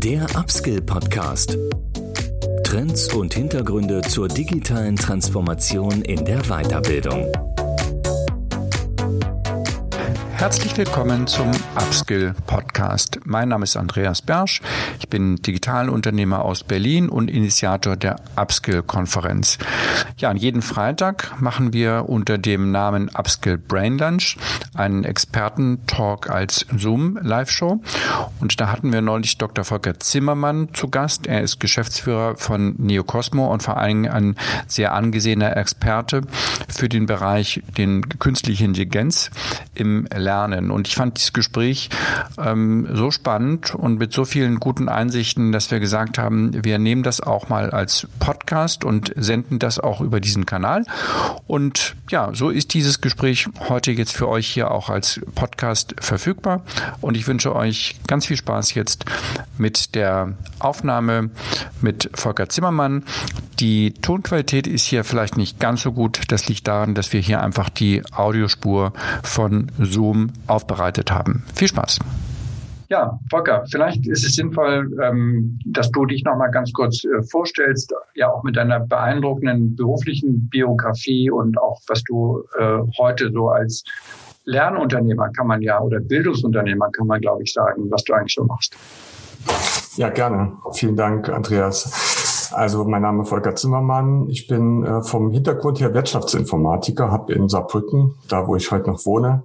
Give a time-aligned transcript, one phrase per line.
[0.00, 1.58] Der Upskill Podcast.
[2.62, 7.26] Trends und Hintergründe zur digitalen Transformation in der Weiterbildung.
[10.34, 13.18] Herzlich willkommen zum Upskill Podcast.
[13.24, 14.62] Mein Name ist Andreas Bersch.
[15.00, 19.58] Ich bin Digitalunternehmer aus Berlin und Initiator der Upskill Konferenz.
[20.18, 24.36] Ja, an jeden Freitag machen wir unter dem Namen Upskill Brain Lunch
[24.78, 27.80] einen Experten-Talk als Zoom Live-Show.
[28.40, 29.64] Und da hatten wir neulich Dr.
[29.64, 31.26] Volker Zimmermann zu Gast.
[31.26, 34.36] Er ist Geschäftsführer von Neocosmo und vor allem ein
[34.66, 36.22] sehr angesehener Experte
[36.68, 39.30] für den Bereich den künstliche Intelligenz
[39.74, 40.70] im lernen.
[40.70, 41.90] Und ich fand dieses Gespräch
[42.38, 47.02] ähm, so spannend und mit so vielen guten Einsichten, dass wir gesagt haben, wir nehmen
[47.02, 50.84] das auch mal als Podcast und senden das auch über diesen Kanal.
[51.46, 56.62] Und ja, so ist dieses Gespräch heute jetzt für euch hier auch als Podcast verfügbar.
[57.00, 59.04] Und ich wünsche euch ganz viel Spaß jetzt
[59.56, 61.30] mit der Aufnahme
[61.80, 63.04] mit Volker Zimmermann.
[63.60, 66.20] Die Tonqualität ist hier vielleicht nicht ganz so gut.
[66.28, 71.44] Das liegt daran, dass wir hier einfach die Audiospur von Zoom aufbereitet haben.
[71.54, 71.98] Viel Spaß!
[72.90, 77.22] Ja, Volker, vielleicht ist es sinnvoll, ähm, dass du dich noch mal ganz kurz äh,
[77.22, 83.50] vorstellst, ja auch mit deiner beeindruckenden beruflichen Biografie und auch was du äh, heute so
[83.50, 83.84] als
[84.48, 88.44] Lernunternehmer kann man ja oder Bildungsunternehmer kann man glaube ich sagen, was du eigentlich so
[88.44, 88.74] machst.
[89.96, 90.52] Ja, gerne.
[90.72, 92.52] Vielen Dank, Andreas.
[92.54, 94.28] Also mein Name ist Volker Zimmermann.
[94.28, 99.04] Ich bin äh, vom Hintergrund her Wirtschaftsinformatiker, habe in Saarbrücken, da wo ich heute noch
[99.04, 99.42] wohne,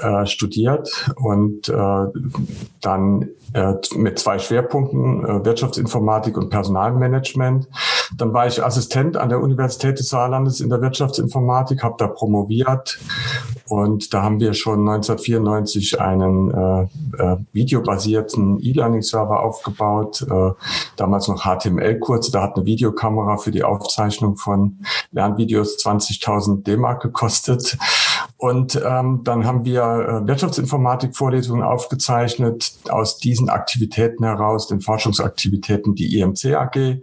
[0.00, 2.06] äh, studiert und äh,
[2.82, 7.68] dann äh, mit zwei Schwerpunkten, äh, Wirtschaftsinformatik und Personalmanagement.
[8.16, 12.98] Dann war ich Assistent an der Universität des Saarlandes in der Wirtschaftsinformatik, habe da promoviert.
[13.68, 16.82] Und da haben wir schon 1994 einen äh,
[17.22, 20.50] äh, videobasierten E-Learning-Server aufgebaut, äh,
[20.96, 24.78] damals noch HTML-Kurse, da hat eine Videokamera für die Aufzeichnung von
[25.12, 27.78] Lernvideos 20.000 D-Mark gekostet.
[28.36, 36.18] Und ähm, dann haben wir äh, Wirtschaftsinformatik-Vorlesungen aufgezeichnet, aus diesen Aktivitäten heraus, den Forschungsaktivitäten, die
[36.18, 37.00] IMC AG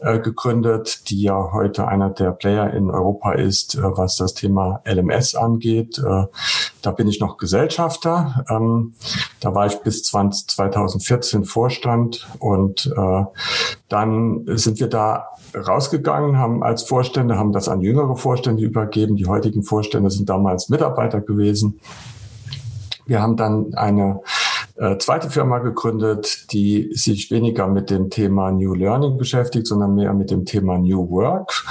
[0.00, 4.80] äh, gegründet, die ja heute einer der Player in Europa ist, äh, was das Thema
[4.84, 5.98] LMS angeht.
[5.98, 6.26] Äh,
[6.82, 8.44] da bin ich noch Gesellschafter.
[8.50, 8.94] Ähm,
[9.40, 13.24] da war ich bis 20, 2014 Vorstand und äh,
[13.88, 19.16] dann sind wir da rausgegangen, haben als Vorstände, haben das an jüngere Vorstände übergeben.
[19.16, 21.80] Die heutigen Vorstände sind damals Mitarbeiter gewesen.
[23.06, 24.20] Wir haben dann eine
[24.76, 30.12] äh, zweite Firma gegründet, die sich weniger mit dem Thema New Learning beschäftigt, sondern mehr
[30.14, 31.64] mit dem Thema New Work.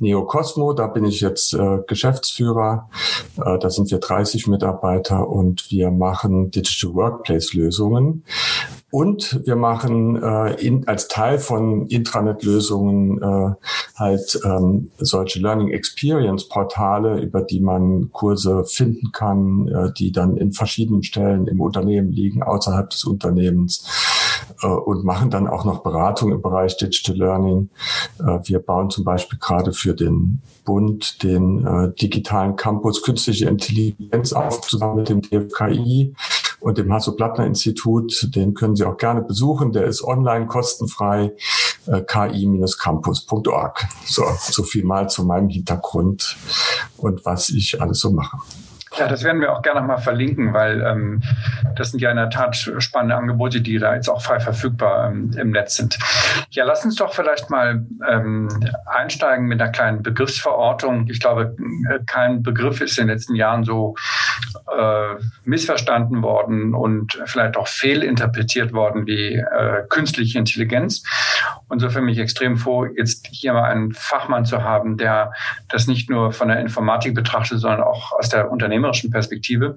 [0.00, 2.88] Neocosmo, da bin ich jetzt äh, Geschäftsführer.
[3.36, 8.24] Äh, da sind wir 30 Mitarbeiter und wir machen Digital Workplace Lösungen.
[8.90, 13.54] Und wir machen äh, in, als Teil von Intranet-Lösungen äh,
[13.96, 20.38] halt ähm, solche Learning Experience Portale, über die man Kurse finden kann, äh, die dann
[20.38, 23.84] in verschiedenen Stellen im Unternehmen liegen, außerhalb des Unternehmens
[24.62, 27.68] äh, und machen dann auch noch Beratung im Bereich Digital Learning.
[28.20, 34.32] Äh, wir bauen zum Beispiel gerade für den Bund den äh, digitalen Campus Künstliche Intelligenz
[34.32, 36.14] auf, zusammen mit dem DFKI
[36.60, 38.34] und dem Hasso-Plattner-Institut.
[38.34, 39.72] Den können Sie auch gerne besuchen.
[39.72, 41.32] Der ist online kostenfrei
[41.86, 43.84] äh, ki-campus.org.
[44.04, 46.36] So, so viel mal zu meinem Hintergrund
[46.96, 48.38] und was ich alles so mache.
[48.96, 51.22] Ja, das werden wir auch gerne nochmal verlinken, weil ähm,
[51.76, 55.30] das sind ja in der Tat spannende Angebote, die da jetzt auch frei verfügbar ähm,
[55.36, 55.98] im Netz sind.
[56.50, 58.48] Ja, lass uns doch vielleicht mal ähm,
[58.86, 61.06] einsteigen mit einer kleinen Begriffsverortung.
[61.08, 61.54] Ich glaube,
[62.06, 63.94] kein Begriff ist in den letzten Jahren so
[64.76, 71.02] äh, missverstanden worden und vielleicht auch fehlinterpretiert worden wie äh, künstliche Intelligenz.
[71.68, 75.32] Und so für mich extrem froh, jetzt hier mal einen Fachmann zu haben, der
[75.68, 79.76] das nicht nur von der Informatik betrachtet, sondern auch aus der unternehmerischen Perspektive.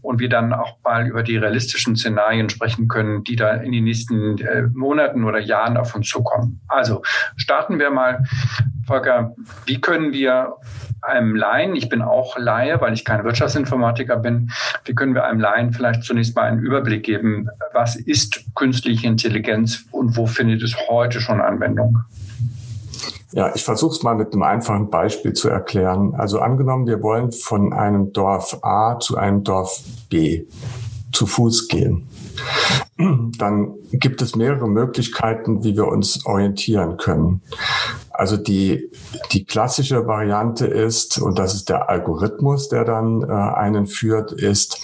[0.00, 3.84] Und wir dann auch mal über die realistischen Szenarien sprechen können, die da in den
[3.84, 6.60] nächsten äh, Monaten oder Jahren auf uns zukommen.
[6.68, 7.02] Also
[7.36, 8.24] starten wir mal.
[8.86, 9.34] Volker,
[9.64, 10.56] wie können wir
[11.02, 13.20] einem Laien, ich bin auch Laie, weil ich kein
[13.92, 14.50] Wirtschaftsinformatiker bin,
[14.84, 19.84] wie können wir einem Laien vielleicht zunächst mal einen Überblick geben, was ist künstliche Intelligenz
[19.90, 21.98] und wo findet es heute schon Anwendung?
[23.32, 26.14] Ja, ich versuche es mal mit einem einfachen Beispiel zu erklären.
[26.14, 29.80] Also angenommen, wir wollen von einem Dorf A zu einem Dorf
[30.10, 30.44] B
[31.12, 32.08] zu Fuß gehen.
[33.38, 37.40] Dann gibt es mehrere Möglichkeiten, wie wir uns orientieren können.
[38.12, 38.90] Also die,
[39.32, 44.80] die klassische Variante ist, und das ist der Algorithmus, der dann äh, einen führt, ist,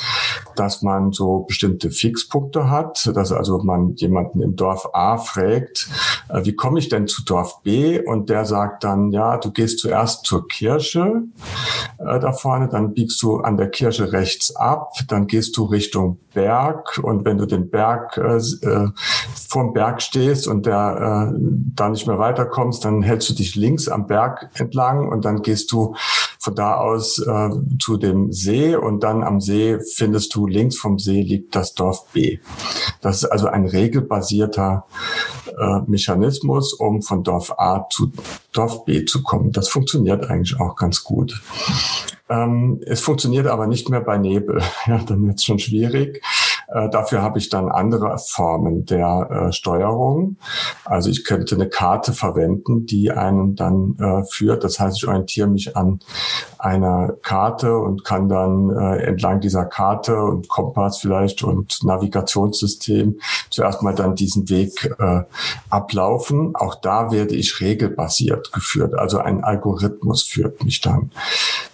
[0.58, 5.88] dass man so bestimmte Fixpunkte hat, dass also man jemanden im Dorf A fragt,
[6.28, 8.00] äh, wie komme ich denn zu Dorf B?
[8.00, 11.22] Und der sagt dann, ja, du gehst zuerst zur Kirche
[11.98, 16.18] äh, da vorne, dann biegst du an der Kirche rechts ab, dann gehst du Richtung
[16.34, 18.88] Berg und wenn du den Berg äh, äh
[19.48, 21.38] vorm Berg stehst und der äh,
[21.74, 25.72] da nicht mehr weiterkommst, dann hältst du dich links am Berg entlang und dann gehst
[25.72, 25.94] du
[26.48, 30.98] von da aus äh, zu dem See und dann am See findest du links vom
[30.98, 32.38] See liegt das Dorf B.
[33.02, 34.86] Das ist also ein regelbasierter
[35.58, 38.12] äh, Mechanismus, um von Dorf A zu
[38.52, 39.52] Dorf B zu kommen.
[39.52, 41.42] Das funktioniert eigentlich auch ganz gut.
[42.30, 44.62] Ähm, es funktioniert aber nicht mehr bei Nebel.
[44.86, 46.22] Ja, dann wird es schon schwierig.
[46.70, 50.36] Äh, dafür habe ich dann andere Formen der äh, Steuerung.
[50.84, 54.64] Also ich könnte eine Karte verwenden, die einen dann äh, führt.
[54.64, 56.00] Das heißt, ich orientiere mich an
[56.58, 63.82] einer Karte und kann dann äh, entlang dieser Karte und Kompass vielleicht und Navigationssystem zuerst
[63.82, 65.22] mal dann diesen Weg äh,
[65.70, 66.54] ablaufen.
[66.54, 68.94] Auch da werde ich regelbasiert geführt.
[68.94, 71.12] Also ein Algorithmus führt mich dann.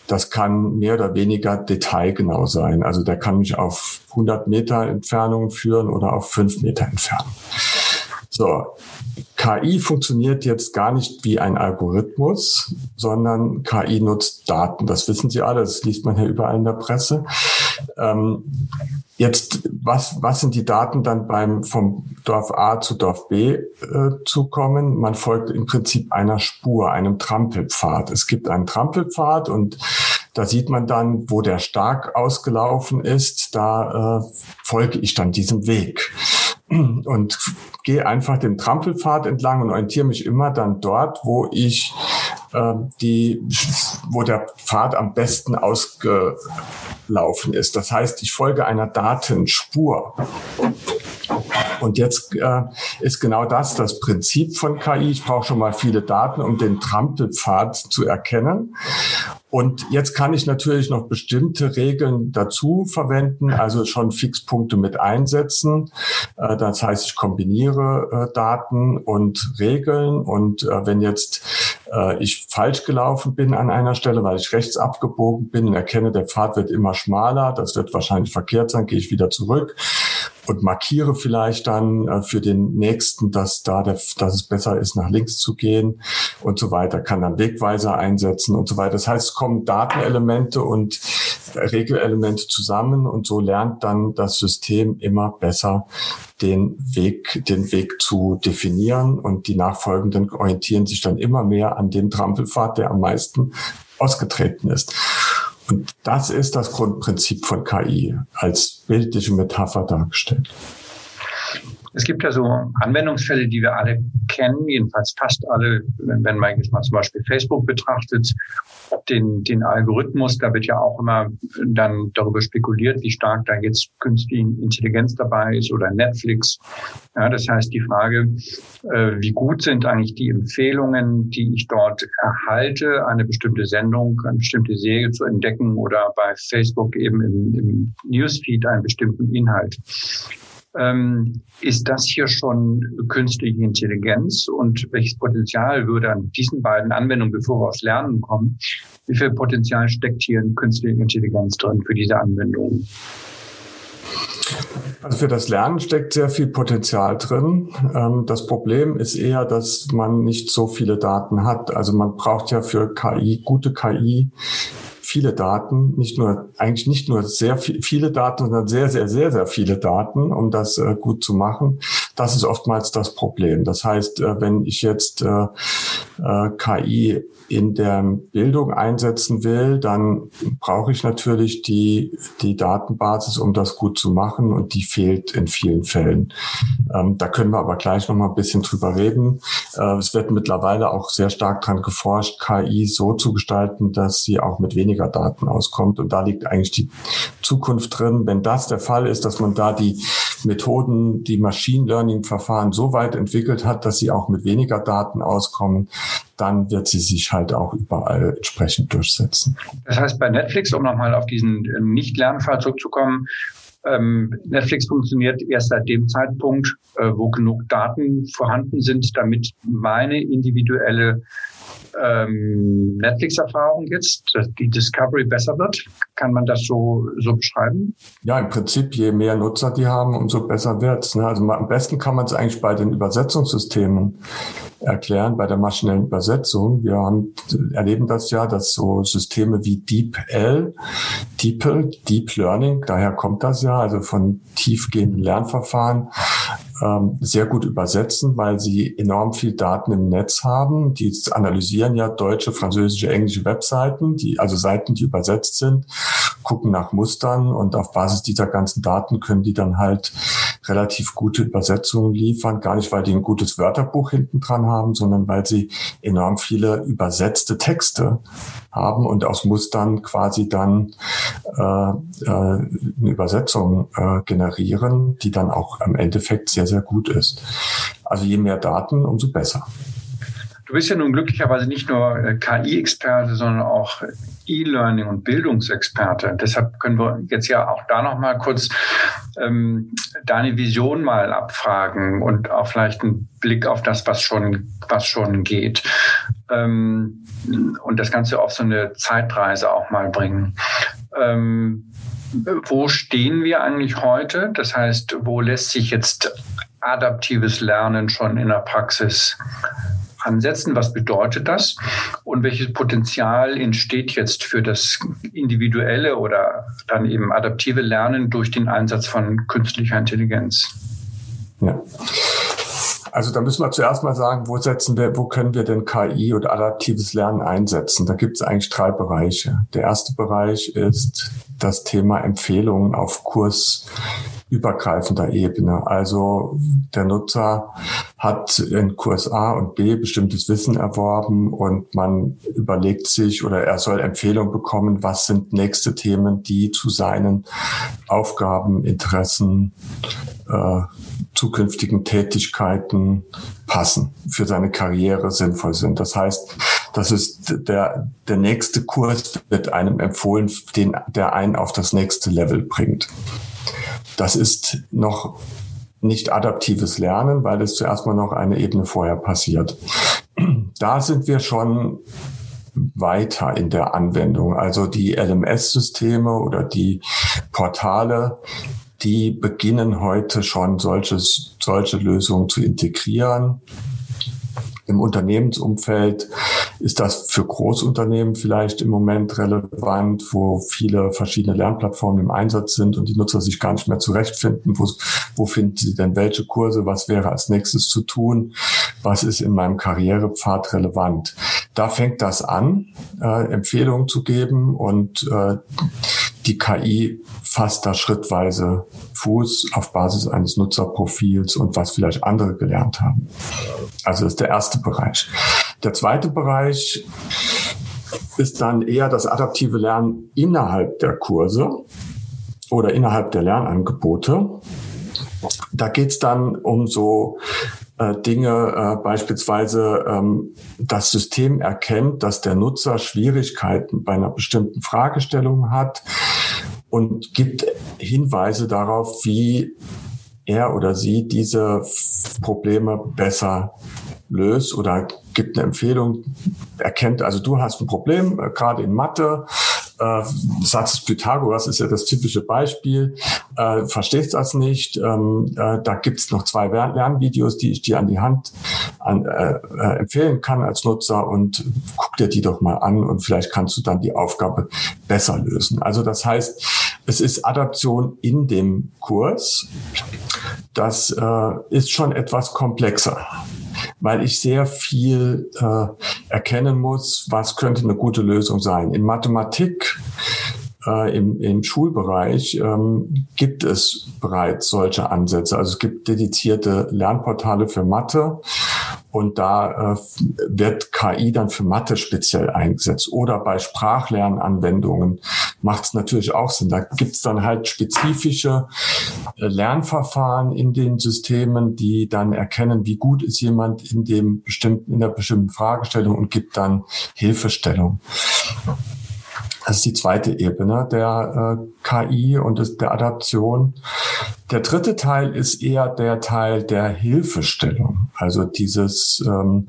[0.06, 2.82] Das kann mehr oder weniger detailgenau sein.
[2.82, 7.32] Also der kann mich auf 100 Meter Entfernung führen oder auf 5 Meter Entfernung.
[8.28, 8.66] So,
[9.36, 14.86] KI funktioniert jetzt gar nicht wie ein Algorithmus, sondern KI nutzt Daten.
[14.86, 17.24] Das wissen Sie alle, das liest man ja überall in der Presse.
[17.96, 18.44] Ähm,
[19.16, 23.64] jetzt, was, was sind die Daten dann beim vom Dorf A zu Dorf B äh,
[24.25, 24.96] zu kommen?
[24.96, 28.11] Man folgt im Prinzip einer Spur, einem Trampelpfad.
[28.11, 29.78] Es gibt einen Trampelpfad und
[30.34, 33.55] da sieht man dann, wo der stark ausgelaufen ist.
[33.55, 34.25] Da äh,
[34.64, 36.12] folge ich dann diesem Weg
[36.69, 37.38] und
[37.84, 41.94] gehe einfach den Trampelpfad entlang und orientiere mich immer dann dort, wo ich
[43.00, 43.42] die,
[44.10, 46.38] wo der Pfad am besten ausgelaufen
[47.52, 47.76] ist.
[47.76, 50.14] Das heißt, ich folge einer Datenspur.
[51.81, 52.62] Und jetzt äh,
[53.00, 55.11] ist genau das das Prinzip von KI.
[55.11, 58.75] Ich brauche schon mal viele Daten, um den Trampelpfad zu erkennen.
[59.55, 65.93] Und jetzt kann ich natürlich noch bestimmte Regeln dazu verwenden, also schon Fixpunkte mit einsetzen.
[66.37, 70.17] Äh, das heißt, ich kombiniere äh, Daten und Regeln.
[70.17, 71.44] Und äh, wenn jetzt
[72.19, 76.26] ich falsch gelaufen bin an einer Stelle, weil ich rechts abgebogen bin und erkenne, der
[76.26, 79.76] Pfad wird immer schmaler, das wird wahrscheinlich verkehrt sein, gehe ich wieder zurück
[80.46, 84.96] und markiere vielleicht dann äh, für den nächsten, dass da der, dass es besser ist,
[84.96, 86.02] nach links zu gehen
[86.43, 88.93] und so weiter, kann dann Wegweiser einsetzen und so weiter.
[88.93, 91.00] Das heißt, es kommen Datenelemente und
[91.55, 95.87] Regelelemente zusammen und so lernt dann das System immer besser
[96.43, 101.90] den Weg, den Weg zu definieren und die Nachfolgenden orientieren sich dann immer mehr an
[101.90, 103.52] dem Trampelpfad, der am meisten
[103.99, 104.94] ausgetreten ist.
[105.69, 110.50] Und das ist das Grundprinzip von KI als bildliche Metapher dargestellt.
[111.94, 112.44] Es gibt ja so
[112.81, 117.67] Anwendungsfälle, die wir alle kennen, jedenfalls fast alle, wenn man jetzt mal zum Beispiel Facebook
[117.67, 118.32] betrachtet,
[119.08, 121.29] den, den Algorithmus, da wird ja auch immer
[121.67, 126.58] dann darüber spekuliert, wie stark da jetzt künstliche Intelligenz dabei ist oder Netflix.
[127.14, 128.29] Ja, das heißt, die Frage,
[128.93, 134.38] äh, wie gut sind eigentlich die Empfehlungen, die ich dort erhalte, eine bestimmte Sendung, eine
[134.38, 139.76] bestimmte Serie zu entdecken oder bei Facebook eben im, im Newsfeed einen bestimmten Inhalt.
[140.76, 147.33] Ähm, ist das hier schon künstliche Intelligenz und welches Potenzial würde an diesen beiden Anwendungen,
[147.33, 148.59] bevor wir aufs Lernen kommen,
[149.07, 152.88] wie viel Potenzial steckt hier in künstliche Intelligenz drin für diese Anwendungen?
[155.02, 157.71] Also für das Lernen steckt sehr viel Potenzial drin.
[157.95, 161.75] Ähm, das Problem ist eher, dass man nicht so viele Daten hat.
[161.75, 164.31] Also man braucht ja für KI, gute KI,
[165.14, 169.30] viele Daten, nicht nur, eigentlich nicht nur sehr viel, viele Daten, sondern sehr, sehr, sehr,
[169.30, 171.78] sehr viele Daten, um das äh, gut zu machen.
[172.16, 173.62] Das ist oftmals das Problem.
[173.62, 175.47] Das heißt, äh, wenn ich jetzt äh,
[176.18, 180.30] äh KI in der Bildung einsetzen will, dann
[180.61, 185.47] brauche ich natürlich die, die Datenbasis, um das gut zu machen und die fehlt in
[185.47, 186.33] vielen Fällen.
[186.92, 189.40] Ähm, da können wir aber gleich noch mal ein bisschen drüber reden.
[189.76, 194.40] Äh, es wird mittlerweile auch sehr stark dran geforscht, KI so zu gestalten, dass sie
[194.40, 196.88] auch mit weniger Daten auskommt und da liegt eigentlich die
[197.42, 198.26] Zukunft drin.
[198.26, 200.02] Wenn das der Fall ist, dass man da die
[200.44, 205.23] Methoden, die Machine Learning Verfahren so weit entwickelt hat, dass sie auch mit weniger Daten
[205.23, 205.88] auskommen,
[206.37, 209.56] dann wird sie sich halt auch überall entsprechend durchsetzen.
[209.84, 213.26] Das heißt, bei Netflix, um nochmal auf diesen äh, Nicht-Lernfall zurückzukommen,
[213.87, 220.23] ähm, Netflix funktioniert erst seit dem Zeitpunkt, äh, wo genug Daten vorhanden sind, damit meine
[220.23, 221.23] individuelle
[222.02, 225.85] ähm, Netflix-Erfahrung jetzt, dass die Discovery besser wird?
[226.16, 227.94] Kann man das so, so beschreiben?
[228.23, 231.14] Ja, im Prinzip, je mehr Nutzer die haben, umso besser wird's.
[231.14, 231.26] Ne?
[231.26, 234.18] Also am besten kann man es eigentlich bei den Übersetzungssystemen
[234.80, 236.83] erklären, bei der maschinellen Übersetzung.
[236.85, 237.35] Wir haben,
[237.73, 240.75] erleben das ja, dass so Systeme wie DeepL,
[241.42, 246.09] DeepL, Deep Learning, daher kommt das ja, also von tiefgehenden Lernverfahren,
[246.83, 250.95] ähm, sehr gut übersetzen, weil sie enorm viel Daten im Netz haben.
[250.95, 255.87] Die analysieren ja deutsche, französische, englische Webseiten, die, also Seiten, die übersetzt sind,
[256.44, 260.12] gucken nach Mustern und auf Basis dieser ganzen Daten können die dann halt
[260.66, 262.60] relativ gute Übersetzungen liefern.
[262.60, 265.70] Gar nicht, weil die ein gutes Wörterbuch hinten dran haben, sondern weil sie
[266.02, 268.20] enorm viele übersetzte Texte
[268.70, 270.92] haben und aus Mustern quasi dann
[271.56, 271.94] äh, äh,
[272.26, 277.42] eine Übersetzung äh, generieren, die dann auch am Endeffekt sehr, sehr gut ist.
[278.04, 279.66] Also je mehr Daten, umso besser.
[280.66, 284.02] Du bist ja nun glücklicherweise nicht nur äh, KI-Experte, sondern auch
[284.47, 286.37] E-Learning und Bildungsexperte.
[286.40, 288.68] Deshalb können wir jetzt ja auch da noch mal kurz
[289.38, 289.94] ähm,
[290.25, 295.44] deine Vision mal abfragen und auch vielleicht einen Blick auf das, was schon, was schon
[295.44, 295.83] geht.
[296.50, 297.26] Ähm,
[297.83, 300.56] und das Ganze auf so eine Zeitreise auch mal bringen.
[301.21, 301.90] Ähm,
[302.66, 304.50] wo stehen wir eigentlich heute?
[304.54, 306.33] Das heißt, wo lässt sich jetzt
[306.80, 309.38] adaptives Lernen schon in der Praxis
[310.25, 310.75] ansetzen?
[310.75, 311.76] Was bedeutet das?
[312.25, 314.99] Und welches Potenzial entsteht jetzt für das
[315.33, 320.69] individuelle oder dann eben adaptive Lernen durch den Einsatz von künstlicher Intelligenz?
[321.61, 321.81] Ja.
[323.14, 326.35] Also da müssen wir zuerst mal sagen, wo setzen wir, wo können wir denn KI
[326.35, 328.07] oder adaptives Lernen einsetzen?
[328.07, 329.66] Da gibt es eigentlich drei Bereiche.
[329.73, 333.87] Der erste Bereich ist das Thema Empfehlungen auf Kurs
[334.50, 335.87] übergreifender Ebene.
[335.87, 336.59] Also
[336.95, 337.73] der Nutzer
[338.25, 343.78] hat in Kurs A und B bestimmtes Wissen erworben und man überlegt sich oder er
[343.78, 347.45] soll Empfehlung bekommen, was sind nächste Themen, die zu seinen
[348.09, 349.73] Aufgaben, Interessen,
[350.49, 350.81] äh,
[351.35, 353.25] zukünftigen Tätigkeiten
[353.66, 356.00] passen, für seine Karriere sinnvoll sind.
[356.00, 356.57] Das heißt,
[356.95, 362.31] das ist der, der nächste Kurs wird einem empfohlen, den, der einen auf das nächste
[362.31, 363.09] Level bringt.
[364.16, 365.38] Das ist noch
[366.04, 369.76] nicht adaptives Lernen, weil es zuerst mal noch eine Ebene vorher passiert.
[370.80, 372.00] Da sind wir schon
[372.75, 374.54] weiter in der Anwendung.
[374.54, 377.00] Also die LMS-Systeme oder die
[377.52, 378.38] Portale,
[379.02, 383.61] die beginnen heute schon solches, solche Lösungen zu integrieren.
[384.87, 386.29] Im Unternehmensumfeld
[386.79, 392.99] ist das für Großunternehmen vielleicht im Moment relevant, wo viele verschiedene Lernplattformen im Einsatz sind
[392.99, 394.79] und die Nutzer sich gar nicht mehr zurechtfinden.
[394.79, 394.88] Wo,
[395.37, 396.85] wo finden sie denn welche Kurse?
[396.85, 398.55] Was wäre als nächstes zu tun?
[399.03, 401.35] Was ist in meinem Karrierepfad relevant?
[401.75, 402.88] Da fängt das an,
[403.21, 405.57] äh, Empfehlungen zu geben und äh,
[406.46, 413.00] die KI fasst da schrittweise Fuß auf Basis eines Nutzerprofils und was vielleicht andere gelernt
[413.00, 413.28] haben.
[414.04, 415.28] Also das ist der erste Bereich.
[415.82, 417.04] Der zweite Bereich
[418.36, 421.84] ist dann eher das adaptive Lernen innerhalb der Kurse
[422.70, 424.60] oder innerhalb der Lernangebote.
[425.72, 427.38] Da geht es dann um so
[427.98, 434.82] äh, Dinge, äh, beispielsweise ähm, das System erkennt, dass der Nutzer Schwierigkeiten bei einer bestimmten
[434.82, 436.02] Fragestellung hat
[436.94, 437.66] und gibt
[437.98, 439.74] Hinweise darauf, wie
[440.46, 441.82] er oder sie diese
[442.40, 443.72] Probleme besser
[444.28, 446.22] löst oder gibt eine Empfehlung,
[446.78, 449.44] erkennt, also du hast ein Problem, äh, gerade in Mathe,
[450.04, 450.25] äh,
[450.62, 453.16] Satz des Pythagoras ist ja das typische Beispiel.
[453.56, 454.96] Äh, verstehst das nicht?
[454.96, 458.52] Ähm, äh, da gibt's noch zwei Lernvideos, die ich dir an die Hand
[458.99, 461.64] an, äh, äh, empfehlen kann als Nutzer und
[461.96, 464.68] guck dir die doch mal an und vielleicht kannst du dann die Aufgabe
[465.08, 465.82] besser lösen.
[465.82, 469.66] Also das heißt, es ist Adaption in dem Kurs.
[470.73, 473.26] Das äh, ist schon etwas komplexer
[474.04, 475.87] weil ich sehr viel äh,
[476.28, 478.92] erkennen muss, was könnte eine gute Lösung sein.
[478.92, 479.99] In Mathematik
[480.87, 485.56] äh, im, im Schulbereich ähm, gibt es bereits solche Ansätze.
[485.56, 488.40] Also es gibt dedizierte Lernportale für Mathe
[489.14, 489.97] und da äh,
[490.49, 493.12] wird KI dann für Mathe speziell eingesetzt.
[493.12, 495.21] Oder bei Sprachlernanwendungen
[495.62, 496.68] macht es natürlich auch Sinn.
[496.68, 498.66] Da gibt es dann halt spezifische
[499.37, 504.94] äh, Lernverfahren in den Systemen, die dann erkennen, wie gut ist jemand in dem bestimmten,
[504.94, 506.83] in der bestimmten Fragestellung und gibt dann
[507.14, 508.00] Hilfestellung.
[509.67, 513.75] Das ist die zweite Ebene der äh, KI und des, der Adaption.
[514.50, 519.69] Der dritte Teil ist eher der Teil der Hilfestellung, also dieses ähm,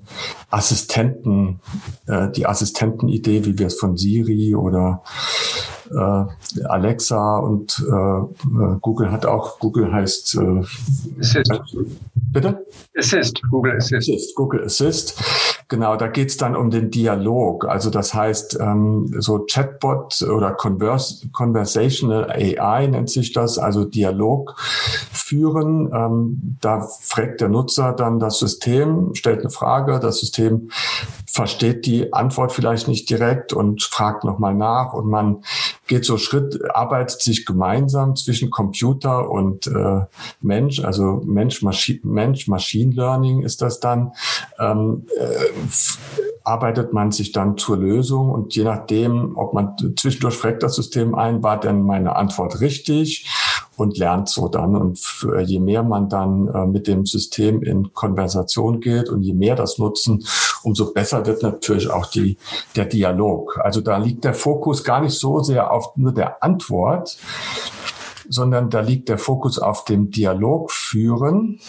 [0.49, 1.59] Assistenten,
[2.07, 5.01] äh, die Assistentenidee, wie wir es von Siri oder
[5.91, 11.53] äh, Alexa und äh, äh Google hat auch, Google heißt äh, Assist.
[12.31, 12.65] Bitte?
[12.97, 14.09] Assist, Google Assist.
[14.09, 15.21] Assist Google Assist.
[15.67, 17.65] Genau, da geht's dann um den Dialog.
[17.65, 24.55] Also das heißt, ähm, so Chatbot oder Converse, Conversational AI nennt sich das, also Dialog
[25.11, 25.91] führen.
[25.91, 30.69] Ähm, da fragt der Nutzer dann das System, stellt eine Frage, das System
[31.35, 35.43] versteht die Antwort vielleicht nicht direkt und fragt nochmal nach und man
[35.85, 40.05] geht so Schritt, arbeitet sich gemeinsam zwischen Computer und äh,
[40.39, 44.13] Mensch, also Mensch, Maschine, Mensch, Machine Learning ist das dann,
[44.59, 45.54] ähm, äh,
[46.43, 51.15] arbeitet man sich dann zur Lösung und je nachdem, ob man zwischendurch fragt das System
[51.15, 53.27] ein, war denn meine Antwort richtig
[53.77, 54.75] und lernt so dann.
[54.75, 54.99] Und
[55.45, 59.77] je mehr man dann äh, mit dem System in Konversation geht und je mehr das
[59.77, 60.25] nutzen,
[60.63, 62.37] umso besser wird natürlich auch die,
[62.75, 63.59] der Dialog.
[63.63, 67.17] Also da liegt der Fokus gar nicht so sehr auf nur der Antwort,
[68.29, 71.59] sondern da liegt der Fokus auf dem Dialog führen.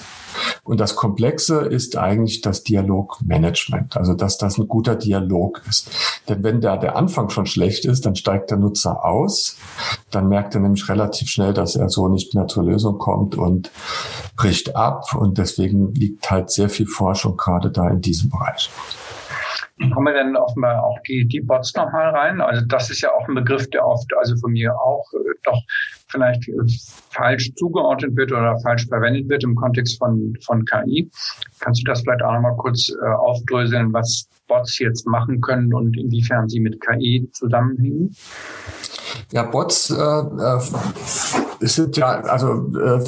[0.66, 5.90] Und das Komplexe ist eigentlich das Dialogmanagement, also dass das ein guter Dialog ist.
[6.28, 9.56] Denn wenn da der Anfang schon schlecht ist, dann steigt der Nutzer aus,
[10.10, 13.70] dann merkt er nämlich relativ schnell, dass er so nicht mehr zur Lösung kommt und
[14.36, 15.14] bricht ab.
[15.14, 18.68] Und deswegen liegt halt sehr viel Forschung gerade da in diesem Bereich.
[19.92, 22.40] Kommen denn offenbar auch die, die Bots nochmal rein?
[22.40, 25.60] Also das ist ja auch ein Begriff, der oft, also von mir auch äh, doch
[26.08, 26.50] vielleicht
[27.10, 31.10] falsch zugeordnet wird oder falsch verwendet wird im Kontext von, von KI.
[31.60, 35.96] Kannst du das vielleicht auch nochmal kurz äh, aufdröseln, was Bots jetzt machen können und
[35.96, 38.14] inwiefern sie mit KI zusammenhängen?
[39.32, 40.60] Ja, Bots äh, äh,
[41.60, 43.02] sind ja, also äh,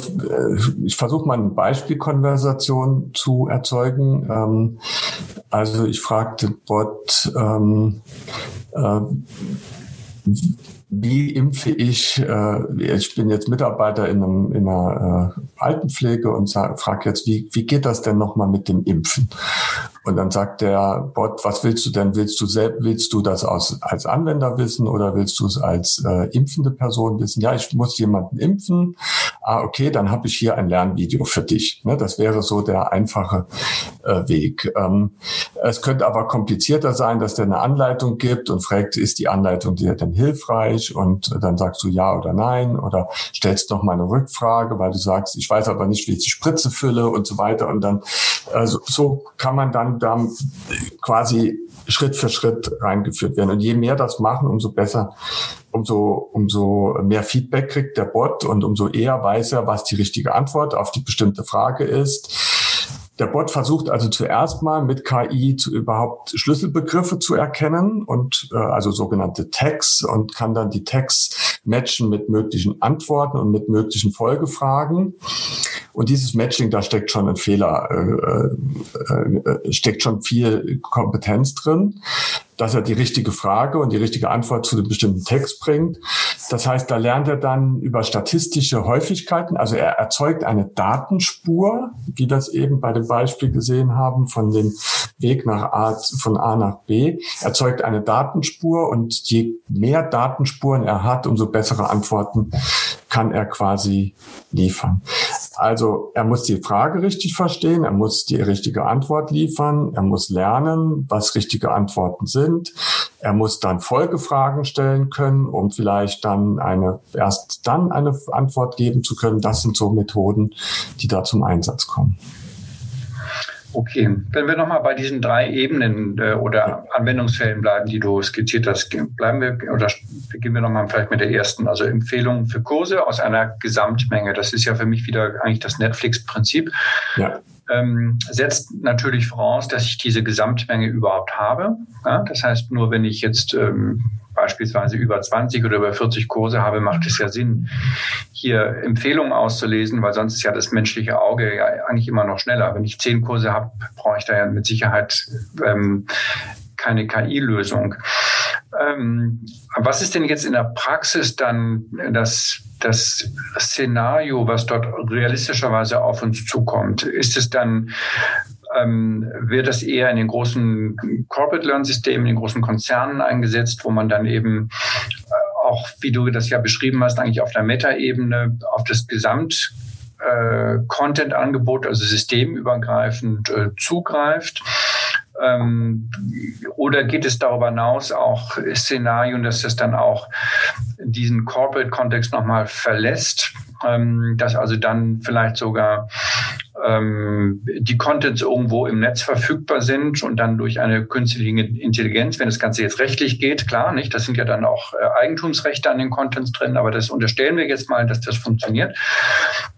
[0.83, 4.27] ich versuche mal eine Beispielkonversation zu erzeugen.
[4.29, 4.79] Ähm,
[5.49, 8.01] also ich fragte Bot, ähm,
[8.71, 9.01] äh,
[10.89, 16.51] wie impfe ich, äh, ich bin jetzt Mitarbeiter in, einem, in einer äh, Altenpflege und
[16.51, 19.29] frage jetzt, wie, wie geht das denn nochmal mit dem Impfen?
[20.09, 22.15] Und dann sagt der Bot, was willst du denn?
[22.15, 26.03] Willst du selbst, willst du das aus, als Anwender wissen oder willst du es als
[26.03, 27.41] äh, impfende Person wissen?
[27.41, 28.97] Ja, ich muss jemanden impfen.
[29.41, 31.81] Ah, okay, dann habe ich hier ein Lernvideo für dich.
[31.83, 33.45] Ne, das wäre so der einfache
[34.03, 34.71] äh, Weg.
[34.75, 35.11] Ähm,
[35.63, 39.75] es könnte aber komplizierter sein, dass der eine Anleitung gibt und fragt, ist die Anleitung
[39.75, 40.95] dir denn hilfreich?
[40.95, 44.97] Und dann sagst du ja oder nein oder stellst noch mal eine Rückfrage, weil du
[44.97, 47.67] sagst, ich weiß aber nicht, wie ich die Spritze fülle und so weiter.
[47.67, 48.01] Und dann,
[48.53, 50.25] also so kann man dann da
[51.01, 51.57] quasi
[51.87, 53.51] Schritt für Schritt reingeführt werden.
[53.51, 55.15] Und je mehr das machen, umso besser,
[55.71, 60.35] umso, umso mehr Feedback kriegt der Bot und umso eher weiß er, was die richtige
[60.35, 62.49] Antwort auf die bestimmte Frage ist.
[63.19, 68.57] Der Bot versucht also zuerst mal mit KI zu überhaupt Schlüsselbegriffe zu erkennen und äh,
[68.57, 74.13] also sogenannte Tags und kann dann die Tags matchen mit möglichen Antworten und mit möglichen
[74.13, 75.15] Folgefragen.
[75.99, 81.55] Und dieses Matching, da steckt schon ein Fehler, äh, äh, äh, steckt schon viel Kompetenz
[81.55, 81.99] drin
[82.59, 85.97] dass er die richtige Frage und die richtige Antwort zu dem bestimmten Text bringt.
[86.49, 92.29] Das heißt, da lernt er dann über statistische Häufigkeiten, also er erzeugt eine Datenspur, wie
[92.29, 94.73] es eben bei dem Beispiel gesehen haben, von dem
[95.19, 101.03] Weg nach A, von A nach B, erzeugt eine Datenspur und je mehr Datenspuren er
[101.03, 102.51] hat, umso bessere Antworten
[103.09, 104.15] kann er quasi
[104.51, 105.01] liefern.
[105.59, 110.29] Also er muss die Frage richtig verstehen, er muss die richtige Antwort liefern, er muss
[110.29, 112.73] lernen, was richtige Antworten sind.
[113.19, 119.03] Er muss dann Folgefragen stellen können, um vielleicht dann eine, erst dann eine Antwort geben
[119.03, 119.41] zu können.
[119.41, 120.55] Das sind so Methoden,
[121.01, 122.17] die da zum Einsatz kommen.
[123.71, 128.65] Okay, wenn wir nochmal bei diesen drei Ebenen äh, oder Anwendungsfällen bleiben, die du skizziert
[128.65, 129.87] hast, bleiben wir oder
[130.31, 134.33] beginnen wir nochmal vielleicht mit der ersten, also Empfehlungen für Kurse aus einer Gesamtmenge.
[134.33, 136.71] Das ist ja für mich wieder eigentlich das Netflix-Prinzip.
[137.17, 137.39] Ja.
[137.71, 141.77] Ähm, setzt natürlich voraus, dass ich diese Gesamtmenge überhaupt habe.
[142.05, 144.03] Ja, das heißt, nur wenn ich jetzt ähm,
[144.39, 147.69] beispielsweise über 20 oder über 40 Kurse habe, macht es ja Sinn,
[148.31, 152.73] hier Empfehlungen auszulesen, weil sonst ist ja das menschliche Auge ja eigentlich immer noch schneller.
[152.73, 155.25] Wenn ich zehn Kurse habe, brauche ich da ja mit Sicherheit
[155.65, 156.07] ähm,
[156.77, 157.95] keine KI-Lösung.
[158.79, 166.01] Ähm, was ist denn jetzt in der Praxis dann das, das Szenario, was dort realistischerweise
[166.01, 167.03] auf uns zukommt?
[167.03, 167.93] Ist es dann
[168.81, 173.89] ähm, wird das eher in den großen Corporate Learn-Systemen, in den großen Konzernen eingesetzt, wo
[173.89, 174.69] man dann eben
[175.27, 179.73] äh, auch, wie du das ja beschrieben hast, eigentlich auf der Meta-Ebene auf das Gesamt
[180.19, 184.61] äh, Content-Angebot, also systemübergreifend äh, zugreift.
[185.41, 186.09] Ähm,
[186.75, 190.27] oder geht es darüber hinaus auch Szenarien, dass das dann auch
[191.01, 193.53] diesen Corporate-Kontext nochmal verlässt,
[193.87, 196.09] ähm, dass also dann vielleicht sogar
[196.85, 202.47] ähm, die Contents irgendwo im Netz verfügbar sind und dann durch eine künstliche Intelligenz, wenn
[202.47, 205.97] das Ganze jetzt rechtlich geht, klar, nicht, das sind ja dann auch äh, Eigentumsrechte an
[205.97, 208.97] den Contents drin, aber das unterstellen wir jetzt mal, dass das funktioniert.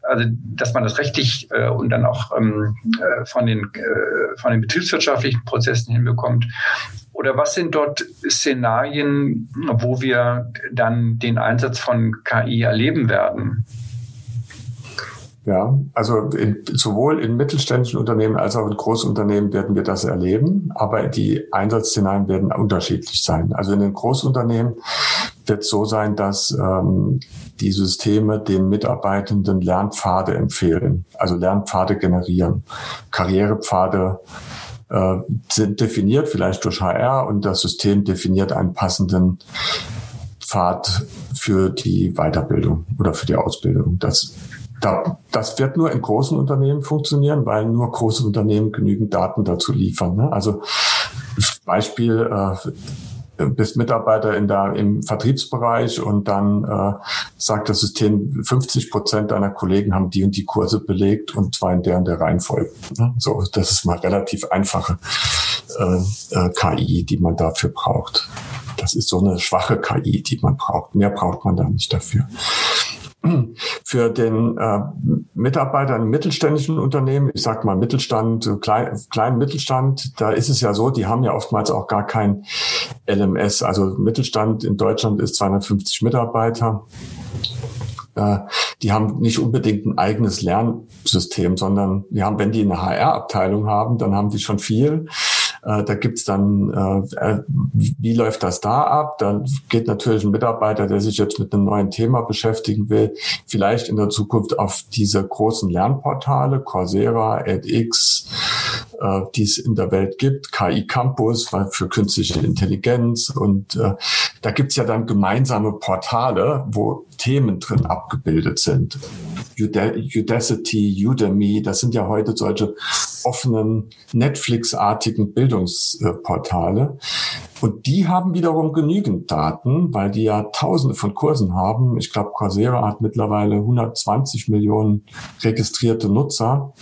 [0.03, 4.51] Also, dass man das rechtlich äh, und dann auch ähm, äh, von, den, äh, von
[4.51, 6.47] den betriebswirtschaftlichen Prozessen hinbekommt.
[7.13, 13.65] Oder was sind dort Szenarien, wo wir dann den Einsatz von KI erleben werden?
[15.43, 20.69] Ja, also in, sowohl in mittelständischen Unternehmen als auch in Großunternehmen werden wir das erleben,
[20.75, 23.51] aber die Einsatzszenarien werden unterschiedlich sein.
[23.53, 24.75] Also in den Großunternehmen
[25.47, 27.21] wird es so sein, dass ähm,
[27.59, 32.63] die Systeme den Mitarbeitenden Lernpfade empfehlen, also Lernpfade generieren,
[33.09, 34.19] Karrierepfade
[34.89, 35.15] äh,
[35.49, 39.39] sind definiert, vielleicht durch HR, und das System definiert einen passenden
[40.39, 43.97] Pfad für die Weiterbildung oder für die Ausbildung.
[43.97, 44.35] Das da,
[45.31, 50.15] das wird nur in großen Unternehmen funktionieren, weil nur große Unternehmen genügend Daten dazu liefern.
[50.15, 50.31] Ne?
[50.31, 50.61] Also
[51.65, 52.71] Beispiel, äh,
[53.49, 56.93] bist Mitarbeiter in der, im Vertriebsbereich und dann äh,
[57.37, 61.73] sagt das System, 50 Prozent deiner Kollegen haben die und die Kurse belegt und zwar
[61.73, 62.71] in der und der Reihenfolge.
[62.97, 63.13] Ne?
[63.17, 64.97] So, das ist mal relativ einfache
[65.79, 68.29] äh, äh, KI, die man dafür braucht.
[68.77, 70.95] Das ist so eine schwache KI, die man braucht.
[70.95, 72.27] Mehr braucht man da nicht dafür
[73.85, 74.79] für den äh,
[75.33, 80.73] Mitarbeiter in mittelständischen Unternehmen, ich sag mal Mittelstand, klein, kleinen Mittelstand, da ist es ja
[80.73, 82.43] so, die haben ja oftmals auch gar kein
[83.07, 83.63] LMS.
[83.63, 86.85] Also Mittelstand in Deutschland ist 250 Mitarbeiter.
[88.15, 88.39] Äh,
[88.81, 93.97] die haben nicht unbedingt ein eigenes Lernsystem, sondern die haben, wenn die eine HR-Abteilung haben,
[93.97, 95.07] dann haben die schon viel.
[95.63, 97.43] Äh, da gibt's dann, äh, äh,
[97.73, 99.17] wie läuft das da ab?
[99.19, 103.13] Da geht natürlich ein Mitarbeiter, der sich jetzt mit einem neuen Thema beschäftigen will,
[103.45, 108.27] vielleicht in der Zukunft auf diese großen Lernportale, Coursera, edX,
[109.01, 113.29] äh, die es in der Welt gibt, KI Campus für künstliche Intelligenz.
[113.29, 113.93] Und äh,
[114.41, 118.97] da gibt's ja dann gemeinsame Portale, wo Themen drin abgebildet sind.
[119.59, 122.75] Udacity, Udemy, das sind ja heute solche
[123.23, 126.97] offenen Netflix-artigen Bildungsportale.
[127.61, 131.97] Und die haben wiederum genügend Daten, weil die ja tausende von Kursen haben.
[131.99, 135.05] Ich glaube, Coursera hat mittlerweile 120 Millionen
[135.43, 136.73] registrierte Nutzer.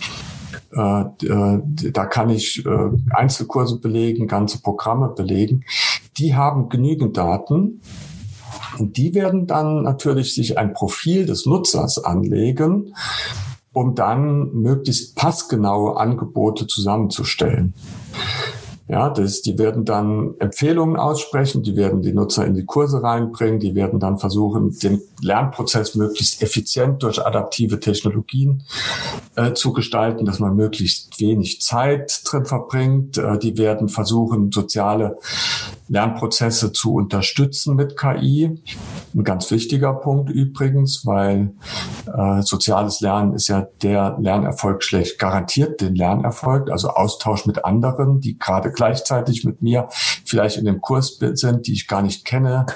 [0.72, 1.60] Äh, äh,
[1.92, 5.64] da kann ich äh, Einzelkurse belegen, ganze Programme belegen.
[6.16, 7.80] Die haben genügend Daten
[8.78, 12.94] und die werden dann natürlich sich ein Profil des Nutzers anlegen,
[13.72, 17.74] um dann möglichst passgenaue Angebote zusammenzustellen.
[18.90, 23.60] Ja, das, die werden dann Empfehlungen aussprechen, die werden die Nutzer in die Kurse reinbringen,
[23.60, 28.64] die werden dann versuchen, den Lernprozess möglichst effizient durch adaptive Technologien
[29.36, 33.16] äh, zu gestalten, dass man möglichst wenig Zeit drin verbringt.
[33.16, 35.18] Äh, die werden versuchen, soziale
[35.90, 38.62] Lernprozesse zu unterstützen mit KI.
[39.12, 41.52] Ein ganz wichtiger Punkt übrigens, weil
[42.06, 48.20] äh, soziales Lernen ist ja der Lernerfolg schlecht garantiert den Lernerfolg, also Austausch mit anderen,
[48.20, 52.66] die gerade gleichzeitig mit mir vielleicht in dem Kurs sind, die ich gar nicht kenne,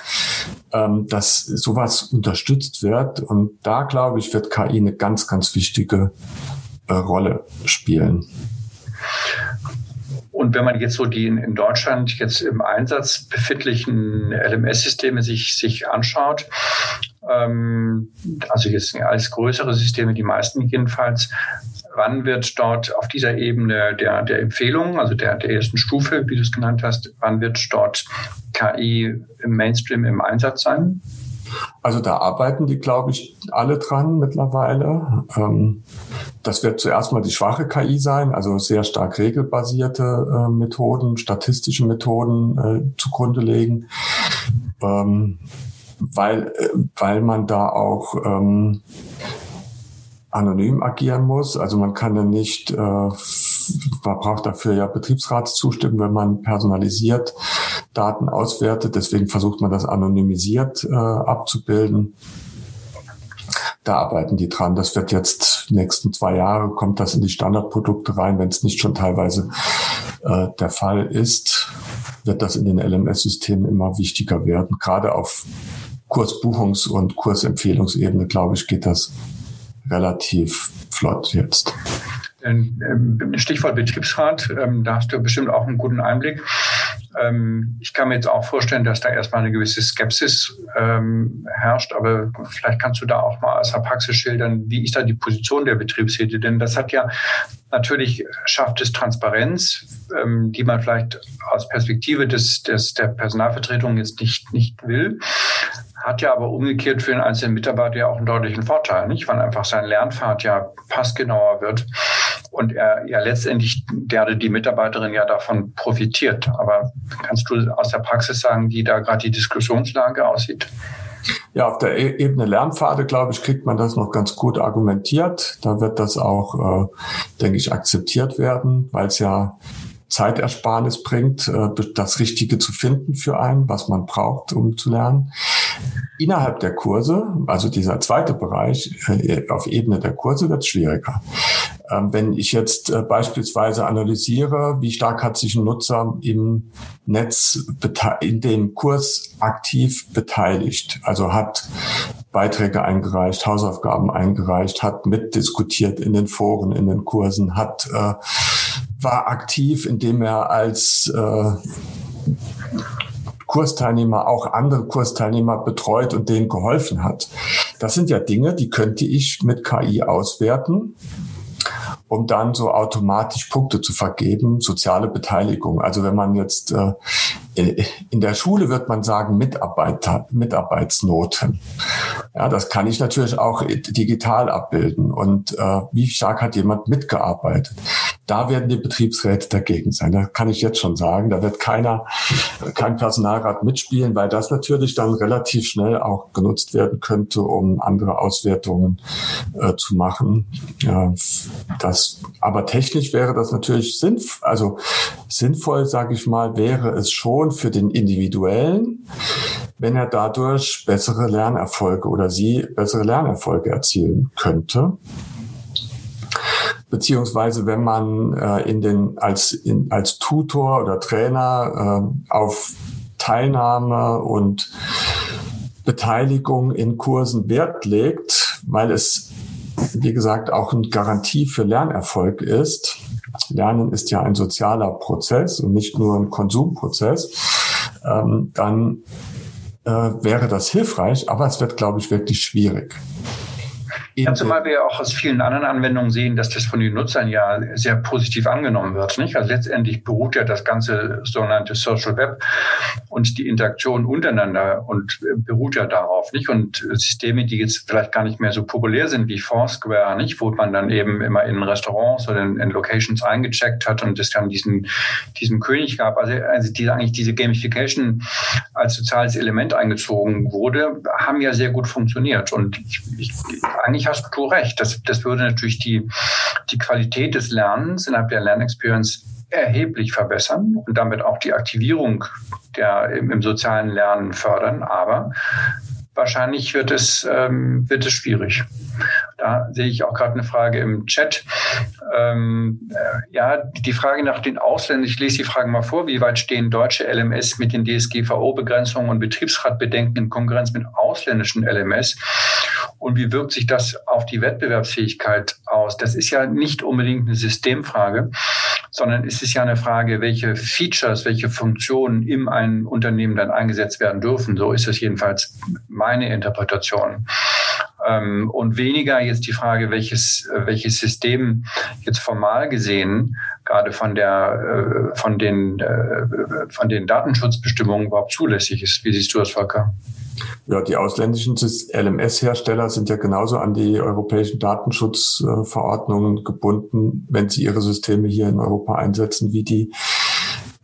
[0.73, 3.21] ähm, dass sowas unterstützt wird.
[3.21, 6.11] Und da, glaube ich, wird KI eine ganz, ganz wichtige
[6.89, 8.27] äh, Rolle spielen.
[10.45, 15.89] Und wenn man jetzt so die in, Deutschland jetzt im Einsatz befindlichen LMS-Systeme sich, sich
[15.89, 16.47] anschaut,
[17.31, 18.11] ähm,
[18.51, 21.31] also jetzt als größere Systeme, die meisten jedenfalls,
[21.97, 26.37] wann wird dort auf dieser Ebene der, der Empfehlung, also der, der ersten Stufe, wie
[26.37, 28.05] du es genannt hast, wann wird dort
[28.53, 31.01] KI im Mainstream im Einsatz sein?
[31.83, 35.25] Also da arbeiten die, glaube ich, alle dran mittlerweile.
[35.37, 35.83] Ähm,
[36.43, 41.87] das wird zuerst mal die schwache KI sein, also sehr stark regelbasierte äh, Methoden, statistische
[41.87, 43.89] Methoden äh, zugrunde legen,
[44.83, 45.39] ähm,
[45.99, 48.83] weil, äh, weil man da auch ähm,
[50.35, 51.57] anonym agieren muss.
[51.57, 53.13] Also man kann ja nicht, äh, man
[54.03, 57.35] braucht dafür ja Betriebsratszustimmen, wenn man personalisiert
[57.93, 58.97] Daten auswertet.
[58.97, 62.15] Deswegen versucht man das anonymisiert äh, abzubilden.
[63.85, 64.75] da arbeiten die dran.
[64.75, 68.81] Das wird jetzt nächsten zwei Jahre, kommt das in die Standardprodukte rein, wenn es nicht
[68.81, 69.51] schon teilweise
[70.25, 71.69] äh, der Fall ist,
[72.25, 74.79] wird das in den LMS-Systemen immer wichtiger werden.
[74.81, 75.45] Gerade auf
[76.09, 79.13] Kursbuchungs- und Kursempfehlungsebene, glaube ich, geht das
[79.91, 81.75] relativ flott jetzt.
[82.45, 86.43] Ähm, Stichwort Betriebsrat, ähm, da hast du bestimmt auch einen guten Einblick.
[87.19, 92.33] Ähm, ich kann mir jetzt auch vorstellen, dass da erstmal eine gewisse Skepsis herrscht, aber
[92.51, 95.65] vielleicht kannst du da auch mal aus der Praxis schildern, wie ist da die Position
[95.65, 96.39] der Betriebsräte?
[96.39, 97.09] Denn das hat ja
[97.71, 101.21] natürlich schafft es Transparenz, die man vielleicht
[101.51, 105.19] aus Perspektive des, des, der Personalvertretung jetzt nicht, nicht will
[106.05, 109.27] hat ja aber umgekehrt für den einzelnen Mitarbeiter ja auch einen deutlichen Vorteil, nicht?
[109.27, 111.87] Weil einfach sein Lernpfad ja passgenauer wird
[112.51, 116.49] und er ja letztendlich der die Mitarbeiterin ja davon profitiert.
[116.59, 116.93] Aber
[117.27, 120.69] kannst du aus der Praxis sagen, wie da gerade die Diskussionslage aussieht?
[121.55, 125.59] Ja, auf der e-, Ebene Lernpfade, glaube ich, kriegt man das noch ganz gut argumentiert.
[125.63, 126.87] Da wird das auch, äh,
[127.41, 129.59] denke ich, akzeptiert werden, weil es ja
[130.09, 135.33] Zeitersparnis bringt, äh, das Richtige zu finden für einen, was man braucht, um zu lernen.
[136.19, 141.21] Innerhalb der Kurse, also dieser zweite Bereich äh, auf Ebene der Kurse, wird es schwieriger.
[141.91, 146.71] Ähm, wenn ich jetzt äh, beispielsweise analysiere, wie stark hat sich ein Nutzer im
[147.05, 147.67] Netz
[148.21, 151.69] in dem Kurs aktiv beteiligt, also hat
[152.33, 158.15] Beiträge eingereicht, Hausaufgaben eingereicht, hat mitdiskutiert in den Foren, in den Kursen, hat äh,
[159.05, 161.53] war aktiv, indem er als äh,
[163.47, 167.29] Kursteilnehmer auch andere Kursteilnehmer betreut und denen geholfen hat.
[167.79, 170.97] Das sind ja Dinge, die könnte ich mit KI auswerten
[172.09, 175.81] um dann so automatisch Punkte zu vergeben, soziale Beteiligung.
[175.81, 176.93] Also wenn man jetzt äh,
[177.55, 181.61] in der Schule wird man sagen Mitarbeiter, Mitarbeitsnoten.
[182.35, 185.13] Ja, das kann ich natürlich auch digital abbilden.
[185.13, 187.75] Und äh, wie stark hat jemand mitgearbeitet?
[188.27, 190.11] Da werden die Betriebsräte dagegen sein.
[190.11, 192.07] Da kann ich jetzt schon sagen, da wird keiner,
[192.75, 198.19] kein Personalrat mitspielen, weil das natürlich dann relativ schnell auch genutzt werden könnte, um andere
[198.19, 199.01] Auswertungen
[199.61, 200.47] äh, zu machen.
[200.81, 201.13] Ja,
[201.79, 204.79] das, aber technisch wäre das natürlich sinnvoll, also
[205.29, 209.07] sinnvoll, sage ich mal, wäre es schon für den Individuellen,
[209.79, 214.99] wenn er dadurch bessere Lernerfolge oder sie bessere Lernerfolge erzielen könnte
[216.95, 222.73] beziehungsweise wenn man äh, in den als in, als Tutor oder Trainer äh, auf
[223.19, 224.71] Teilnahme und
[225.85, 229.33] Beteiligung in Kursen Wert legt, weil es
[229.93, 232.99] wie gesagt auch eine Garantie für Lernerfolg ist.
[233.51, 237.31] Lernen ist ja ein sozialer Prozess und nicht nur ein Konsumprozess.
[238.05, 238.99] Ähm, dann
[239.85, 242.95] äh, wäre das hilfreich, aber es wird, glaube ich, wirklich schwierig.
[244.17, 247.59] Ja, zumal wir auch aus vielen anderen Anwendungen sehen, dass das von den Nutzern ja
[247.75, 249.19] sehr positiv angenommen wird.
[249.19, 249.35] Nicht?
[249.35, 252.41] Also letztendlich beruht ja das ganze sogenannte Social Web
[253.09, 256.33] und die Interaktion untereinander und beruht ja darauf.
[256.33, 256.49] Nicht?
[256.49, 260.41] Und Systeme, die jetzt vielleicht gar nicht mehr so populär sind wie Foursquare, nicht?
[260.41, 264.31] wo man dann eben immer in Restaurants oder in, in Locations eingecheckt hat und es
[264.31, 264.87] dann diesen,
[265.41, 266.19] diesen König gab.
[266.19, 268.23] Also, also die, eigentlich diese Gamification
[268.75, 272.53] als soziales Element eingezogen wurde, haben ja sehr gut funktioniert.
[272.53, 273.33] Und ich, ich,
[273.83, 274.81] eigentlich eigentlich hast du recht.
[274.81, 276.09] Das, das würde natürlich die,
[276.71, 282.25] die Qualität des Lernens innerhalb der Lernexperience erheblich verbessern und damit auch die Aktivierung
[282.77, 284.83] der, im, im sozialen Lernen fördern.
[284.83, 285.31] Aber
[286.15, 288.65] wahrscheinlich wird es, ähm, wird es schwierig.
[289.39, 291.45] Da sehe ich auch gerade eine Frage im Chat.
[292.17, 296.21] Ähm, äh, ja, die Frage nach den Ausländern, ich lese die Frage mal vor, wie
[296.21, 302.17] weit stehen deutsche LMS mit den DSGVO-Begrenzungen und Betriebsratbedenken in Konkurrenz mit ausländischen LMS?
[303.05, 305.99] Und wie wirkt sich das auf die Wettbewerbsfähigkeit aus?
[305.99, 308.31] Das ist ja nicht unbedingt eine Systemfrage,
[308.91, 314.01] sondern es ist ja eine Frage, welche Features, welche Funktionen im einen Unternehmen dann eingesetzt
[314.01, 314.57] werden dürfen.
[314.57, 317.27] So ist es jedenfalls meine Interpretation.
[318.09, 321.67] Ähm, und weniger jetzt die Frage, welches, welches System
[322.01, 323.37] jetzt formal gesehen
[323.67, 326.27] gerade von der, äh, von den, äh,
[326.71, 329.05] von den Datenschutzbestimmungen überhaupt zulässig ist.
[329.05, 329.93] Wie siehst du das, Volker?
[330.67, 337.81] Ja, die ausländischen LMS-Hersteller sind ja genauso an die europäischen Datenschutzverordnungen gebunden, wenn sie ihre
[337.81, 339.93] Systeme hier in Europa einsetzen, wie die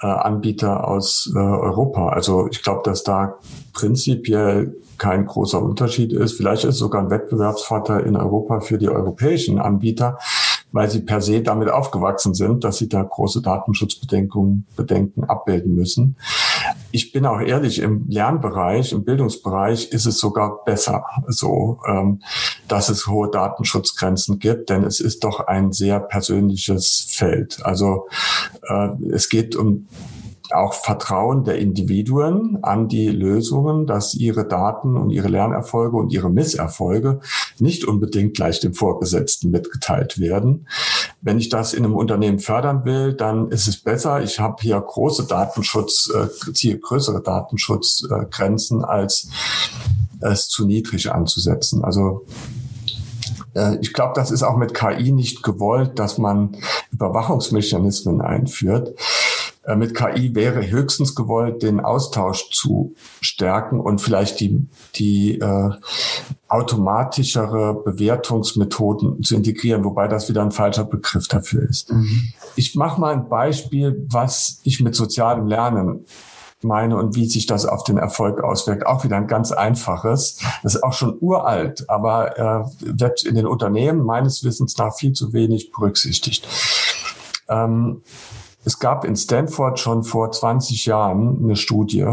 [0.03, 2.11] äh, Anbieter aus Europa.
[2.11, 3.39] Also ich glaube, dass da
[3.73, 6.37] prinzipiell kein großer Unterschied ist.
[6.37, 10.19] Vielleicht ist es sogar ein Wettbewerbsvorteil in Europa für die europäischen Anbieter,
[10.73, 16.17] weil sie per se damit aufgewachsen sind, dass sie da große Datenschutzbedenken Bedenken abbilden müssen.
[16.93, 22.23] Ich bin auch ehrlich, im Lernbereich, im Bildungsbereich ist es sogar besser so, ähm,
[22.69, 27.65] dass es hohe Datenschutzgrenzen gibt, denn es ist doch ein sehr persönliches Feld.
[27.65, 28.09] Also
[28.69, 29.87] äh, es geht um
[30.53, 36.31] auch Vertrauen der Individuen an die Lösungen, dass ihre Daten und ihre Lernerfolge und ihre
[36.31, 37.21] Misserfolge
[37.59, 40.67] nicht unbedingt gleich dem Vorgesetzten mitgeteilt werden.
[41.21, 44.23] Wenn ich das in einem Unternehmen fördern will, dann ist es besser.
[44.23, 49.29] Ich habe hier große Datenschutz, äh, größere Datenschutzgrenzen, als
[50.21, 51.85] es zu niedrig anzusetzen.
[51.85, 52.27] Also
[53.55, 56.57] äh, ich glaube, das ist auch mit KI nicht gewollt, dass man
[56.93, 58.95] Überwachungsmechanismen einführt.
[59.65, 65.71] Äh, mit KI wäre höchstens gewollt, den Austausch zu stärken und vielleicht die, die äh,
[66.49, 71.93] automatischere Bewertungsmethoden zu integrieren, wobei das wieder ein falscher Begriff dafür ist.
[71.93, 72.33] Mhm.
[72.57, 76.07] Ich mache mal ein Beispiel, was ich mit sozialem Lernen
[76.63, 78.87] meine und wie sich das auf den Erfolg auswirkt.
[78.87, 80.39] Auch wieder ein ganz einfaches.
[80.63, 85.13] Das ist auch schon uralt, aber äh, wird in den Unternehmen meines Wissens nach viel
[85.13, 86.47] zu wenig berücksichtigt.
[87.49, 88.03] Ähm,
[88.65, 92.07] es gab in Stanford schon vor 20 Jahren eine Studie,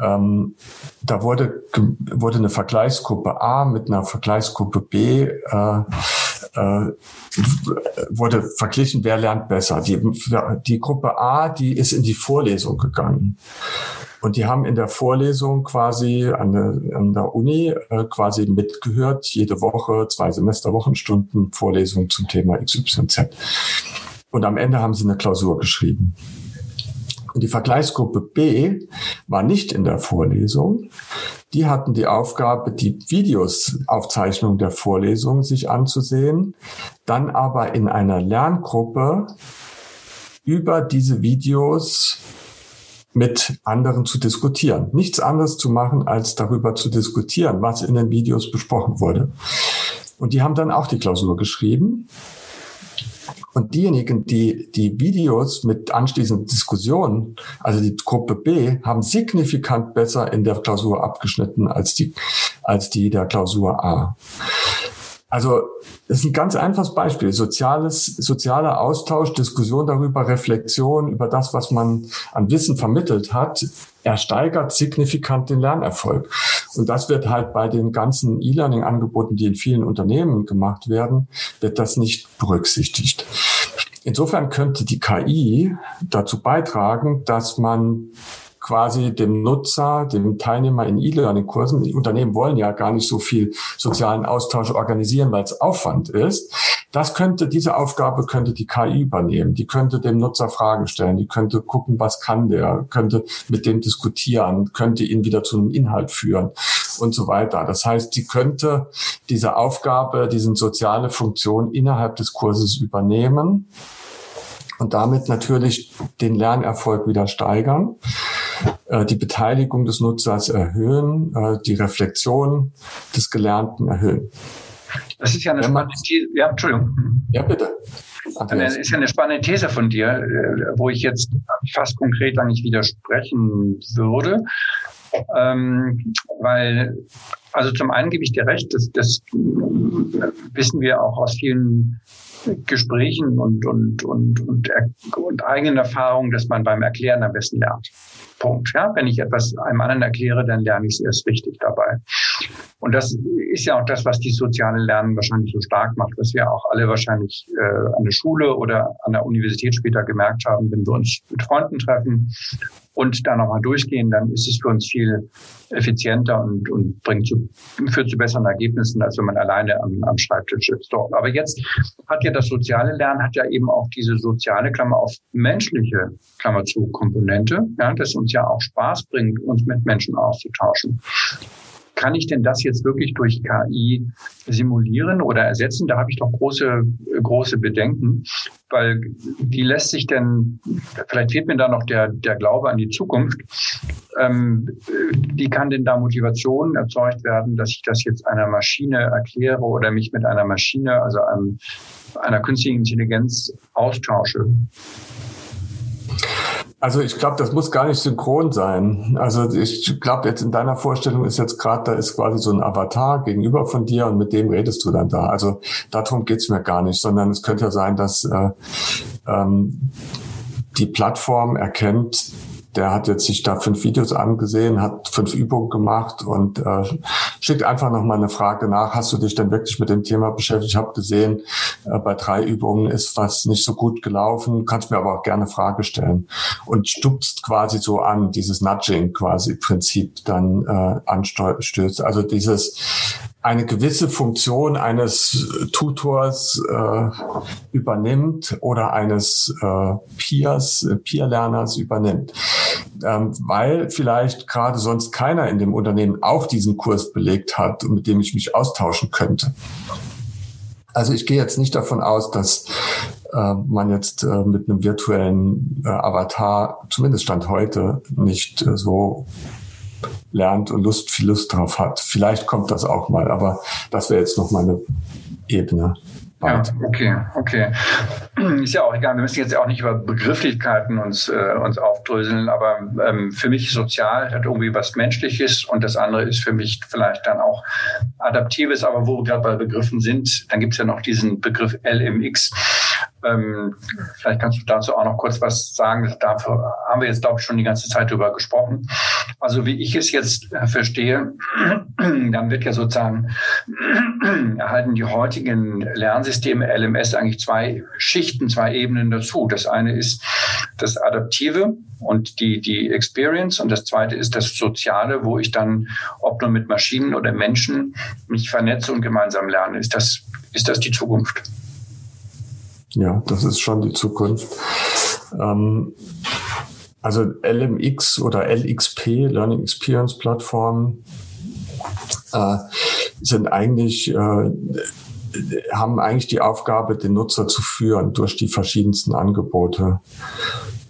[0.00, 0.54] ähm,
[1.02, 1.64] da wurde,
[2.10, 5.82] wurde eine Vergleichsgruppe A mit einer Vergleichsgruppe B äh,
[6.54, 6.92] äh,
[8.10, 9.80] wurde verglichen, wer lernt besser.
[9.80, 10.00] Die,
[10.66, 13.36] die Gruppe A, die ist in die Vorlesung gegangen.
[14.22, 19.26] Und die haben in der Vorlesung quasi an der, an der Uni äh, quasi mitgehört,
[19.26, 23.28] jede Woche, zwei Semester Wochenstunden Vorlesung zum Thema XYZ.
[24.30, 26.14] Und am Ende haben sie eine Klausur geschrieben.
[27.34, 28.80] Und die Vergleichsgruppe B
[29.28, 30.90] war nicht in der Vorlesung.
[31.52, 36.54] Die hatten die Aufgabe, die Videos, Aufzeichnung der Vorlesung sich anzusehen,
[37.06, 39.26] dann aber in einer Lerngruppe
[40.44, 42.18] über diese Videos
[43.12, 44.90] mit anderen zu diskutieren.
[44.92, 49.32] Nichts anderes zu machen, als darüber zu diskutieren, was in den Videos besprochen wurde.
[50.18, 52.06] Und die haben dann auch die Klausur geschrieben.
[53.54, 60.32] Und diejenigen, die die Videos mit anschließenden Diskussionen, also die Gruppe B, haben signifikant besser
[60.32, 62.14] in der Klausur abgeschnitten als die,
[62.62, 64.16] als die der Klausur A.
[65.28, 65.62] Also
[66.08, 67.32] das ist ein ganz einfaches Beispiel.
[67.32, 73.64] Soziales, sozialer Austausch, Diskussion darüber, Reflexion über das, was man an Wissen vermittelt hat,
[74.02, 76.28] er steigert signifikant den Lernerfolg.
[76.74, 81.28] Und das wird halt bei den ganzen E-Learning-Angeboten, die in vielen Unternehmen gemacht werden,
[81.60, 83.26] wird das nicht berücksichtigt.
[84.04, 88.10] Insofern könnte die KI dazu beitragen, dass man
[88.60, 93.52] quasi dem Nutzer, dem Teilnehmer in E-Learning-Kursen, die Unternehmen wollen ja gar nicht so viel
[93.78, 96.54] sozialen Austausch organisieren, weil es Aufwand ist.
[96.92, 99.54] Das könnte, diese Aufgabe könnte die KI übernehmen.
[99.54, 103.80] Die könnte dem Nutzer Fragen stellen, die könnte gucken, was kann der, könnte mit dem
[103.80, 106.50] diskutieren, könnte ihn wieder zu einem Inhalt führen
[106.98, 107.64] und so weiter.
[107.64, 108.88] Das heißt, die könnte
[109.28, 113.68] diese Aufgabe, diese soziale Funktion innerhalb des Kurses übernehmen
[114.80, 117.96] und damit natürlich den Lernerfolg wieder steigern,
[118.86, 122.72] äh, die Beteiligung des Nutzers erhöhen, äh, die Reflexion
[123.14, 124.30] des Gelernten erhöhen.
[125.18, 126.26] Das ist ja eine spannende These.
[126.34, 127.24] Ja, Entschuldigung.
[127.30, 127.68] Ja, bitte.
[128.48, 131.30] Das ist ja eine spannende These von dir, äh, wo ich jetzt
[131.74, 134.38] fast konkret eigentlich widersprechen würde.
[135.36, 136.96] Ähm, weil,
[137.52, 139.20] also zum einen gebe ich dir recht, das, das
[140.52, 142.00] wissen wir auch aus vielen
[142.66, 147.90] Gesprächen und, und, und, und, und eigenen Erfahrungen, dass man beim Erklären am besten lernt.
[148.38, 148.70] Punkt.
[148.74, 151.98] Ja, wenn ich etwas einem anderen erkläre, dann lerne ich es erst richtig dabei.
[152.80, 153.16] Und das
[153.52, 156.64] ist ja auch das, was die soziale Lernen wahrscheinlich so stark macht, was wir auch
[156.70, 160.92] alle wahrscheinlich äh, an der Schule oder an der Universität später gemerkt haben, wenn wir
[160.92, 162.30] uns mit Freunden treffen
[162.94, 165.28] und da nochmal durchgehen, dann ist es für uns viel
[165.70, 167.48] effizienter und, und bringt zu,
[167.90, 170.92] führt zu besseren Ergebnissen, als wenn man alleine am, am Schreibtisch sitzt.
[170.92, 171.10] Doch.
[171.12, 171.60] Aber jetzt
[172.08, 176.64] hat ja das soziale Lernen hat ja eben auch diese soziale Klammer auf menschliche Klammer
[176.64, 181.00] zu Komponente, ja, das uns ja auch Spaß bringt, uns mit Menschen auszutauschen
[182.00, 184.06] kann ich denn das jetzt wirklich durch KI
[184.46, 185.86] simulieren oder ersetzen?
[185.86, 186.82] Da habe ich doch große,
[187.22, 188.24] große Bedenken,
[188.70, 189.02] weil
[189.38, 190.60] die lässt sich denn,
[191.08, 193.38] vielleicht fehlt mir da noch der, der Glaube an die Zukunft,
[194.18, 194.66] ähm,
[195.34, 199.90] wie kann denn da Motivation erzeugt werden, dass ich das jetzt einer Maschine erkläre oder
[199.90, 201.58] mich mit einer Maschine, also einem,
[202.22, 204.46] einer künstlichen Intelligenz austausche?
[206.80, 209.18] Also ich glaube, das muss gar nicht synchron sein.
[209.20, 212.62] Also ich glaube, jetzt in deiner Vorstellung ist jetzt gerade, da ist quasi so ein
[212.62, 215.26] Avatar gegenüber von dir und mit dem redest du dann da.
[215.26, 215.60] Also
[215.90, 218.50] darum geht's mir gar nicht, sondern es könnte ja sein, dass äh,
[219.26, 219.90] ähm,
[220.78, 222.32] die Plattform erkennt,
[222.76, 226.84] der hat jetzt sich da fünf Videos angesehen, hat fünf Übungen gemacht und äh,
[227.40, 230.70] schickt einfach nochmal eine Frage nach, hast du dich denn wirklich mit dem Thema beschäftigt?
[230.70, 231.42] Ich habe gesehen,
[231.84, 235.46] äh, bei drei Übungen ist was nicht so gut gelaufen, kannst mir aber auch gerne
[235.46, 236.28] Frage stellen
[236.66, 242.02] und stupst quasi so an, dieses Nudging quasi Prinzip dann äh, anstößt.
[242.02, 242.78] Also dieses
[243.42, 247.08] eine gewisse Funktion eines Tutors äh,
[247.72, 252.32] übernimmt oder eines äh, Peers, äh, Peer-Lerners übernimmt.
[253.02, 258.06] Ähm, weil vielleicht gerade sonst keiner in dem Unternehmen auch diesen Kurs belegt hat mit
[258.06, 259.54] dem ich mich austauschen könnte.
[260.92, 262.66] Also ich gehe jetzt nicht davon aus, dass
[263.32, 269.26] äh, man jetzt äh, mit einem virtuellen äh, Avatar, zumindest Stand heute, nicht äh, so
[270.32, 272.00] lernt und Lust, viel Lust drauf hat.
[272.00, 274.80] Vielleicht kommt das auch mal, aber das wäre jetzt noch mal eine
[275.48, 275.94] Ebene.
[276.42, 277.70] Ja, okay, okay.
[278.62, 279.14] Ist ja auch egal.
[279.14, 283.70] Wir müssen jetzt auch nicht über Begrifflichkeiten uns, äh, uns aufdröseln, aber ähm, für mich
[283.70, 287.62] sozial hat irgendwie was Menschliches und das andere ist für mich vielleicht dann auch
[288.18, 288.84] Adaptives.
[288.84, 292.50] Aber wo wir gerade bei Begriffen sind, dann gibt es ja noch diesen Begriff LMX.
[293.24, 293.74] Ähm,
[294.16, 296.14] vielleicht kannst du dazu auch noch kurz was sagen.
[296.20, 298.88] Dafür haben wir jetzt, glaube ich, schon die ganze Zeit drüber gesprochen.
[299.40, 301.32] Also wie ich es jetzt äh, verstehe,
[301.98, 303.28] dann wird ja sozusagen
[304.58, 309.46] erhalten die heutigen Lernsysteme LMS eigentlich zwei Schichten, zwei Ebenen dazu.
[309.48, 310.22] Das eine ist
[310.78, 315.88] das Adaptive und die, die Experience und das zweite ist das Soziale, wo ich dann,
[316.20, 317.94] ob nur mit Maschinen oder Menschen,
[318.28, 319.78] mich vernetze und gemeinsam lerne.
[319.78, 321.42] Ist das, ist das die Zukunft?
[322.90, 324.48] Ja, das ist schon die Zukunft.
[325.38, 325.92] Ähm,
[327.02, 331.04] also LMX oder LXP, Learning Experience Plattformen,
[332.32, 332.56] äh,
[333.22, 334.50] sind eigentlich, äh,
[335.72, 340.00] haben eigentlich die Aufgabe, den Nutzer zu führen durch die verschiedensten Angebote.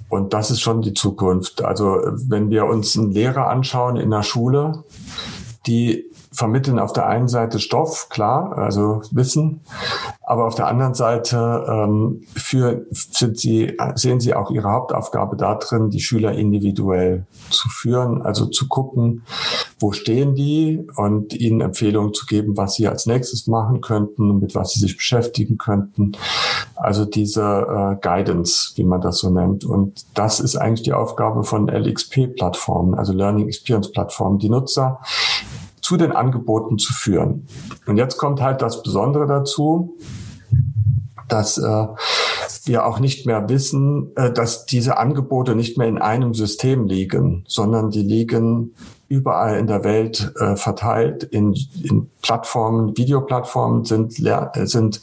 [0.09, 1.63] Und das ist schon die Zukunft.
[1.63, 4.85] Also wenn wir uns einen Lehrer anschauen in der Schule,
[5.67, 9.61] die vermitteln auf der einen Seite Stoff, klar, also Wissen,
[10.31, 15.91] aber auf der anderen Seite ähm, für, sind sie, sehen sie auch ihre Hauptaufgabe darin,
[15.91, 19.25] die Schüler individuell zu führen, also zu gucken,
[19.81, 24.55] wo stehen die und ihnen Empfehlungen zu geben, was sie als nächstes machen könnten, mit
[24.55, 26.13] was sie sich beschäftigen könnten.
[26.77, 29.65] Also diese äh, Guidance, wie man das so nennt.
[29.65, 35.01] Und das ist eigentlich die Aufgabe von LXP-Plattformen, also Learning Experience-Plattformen, die Nutzer
[35.91, 37.49] zu den Angeboten zu führen.
[37.85, 39.99] Und jetzt kommt halt das Besondere dazu,
[41.27, 41.87] dass äh,
[42.65, 47.45] wir auch nicht mehr wissen, äh, dass diese Angebote nicht mehr in einem System liegen,
[47.49, 48.77] sondern die liegen
[49.09, 51.25] überall in der Welt äh, verteilt.
[51.25, 55.01] In, in Plattformen, Videoplattformen sind, äh, sind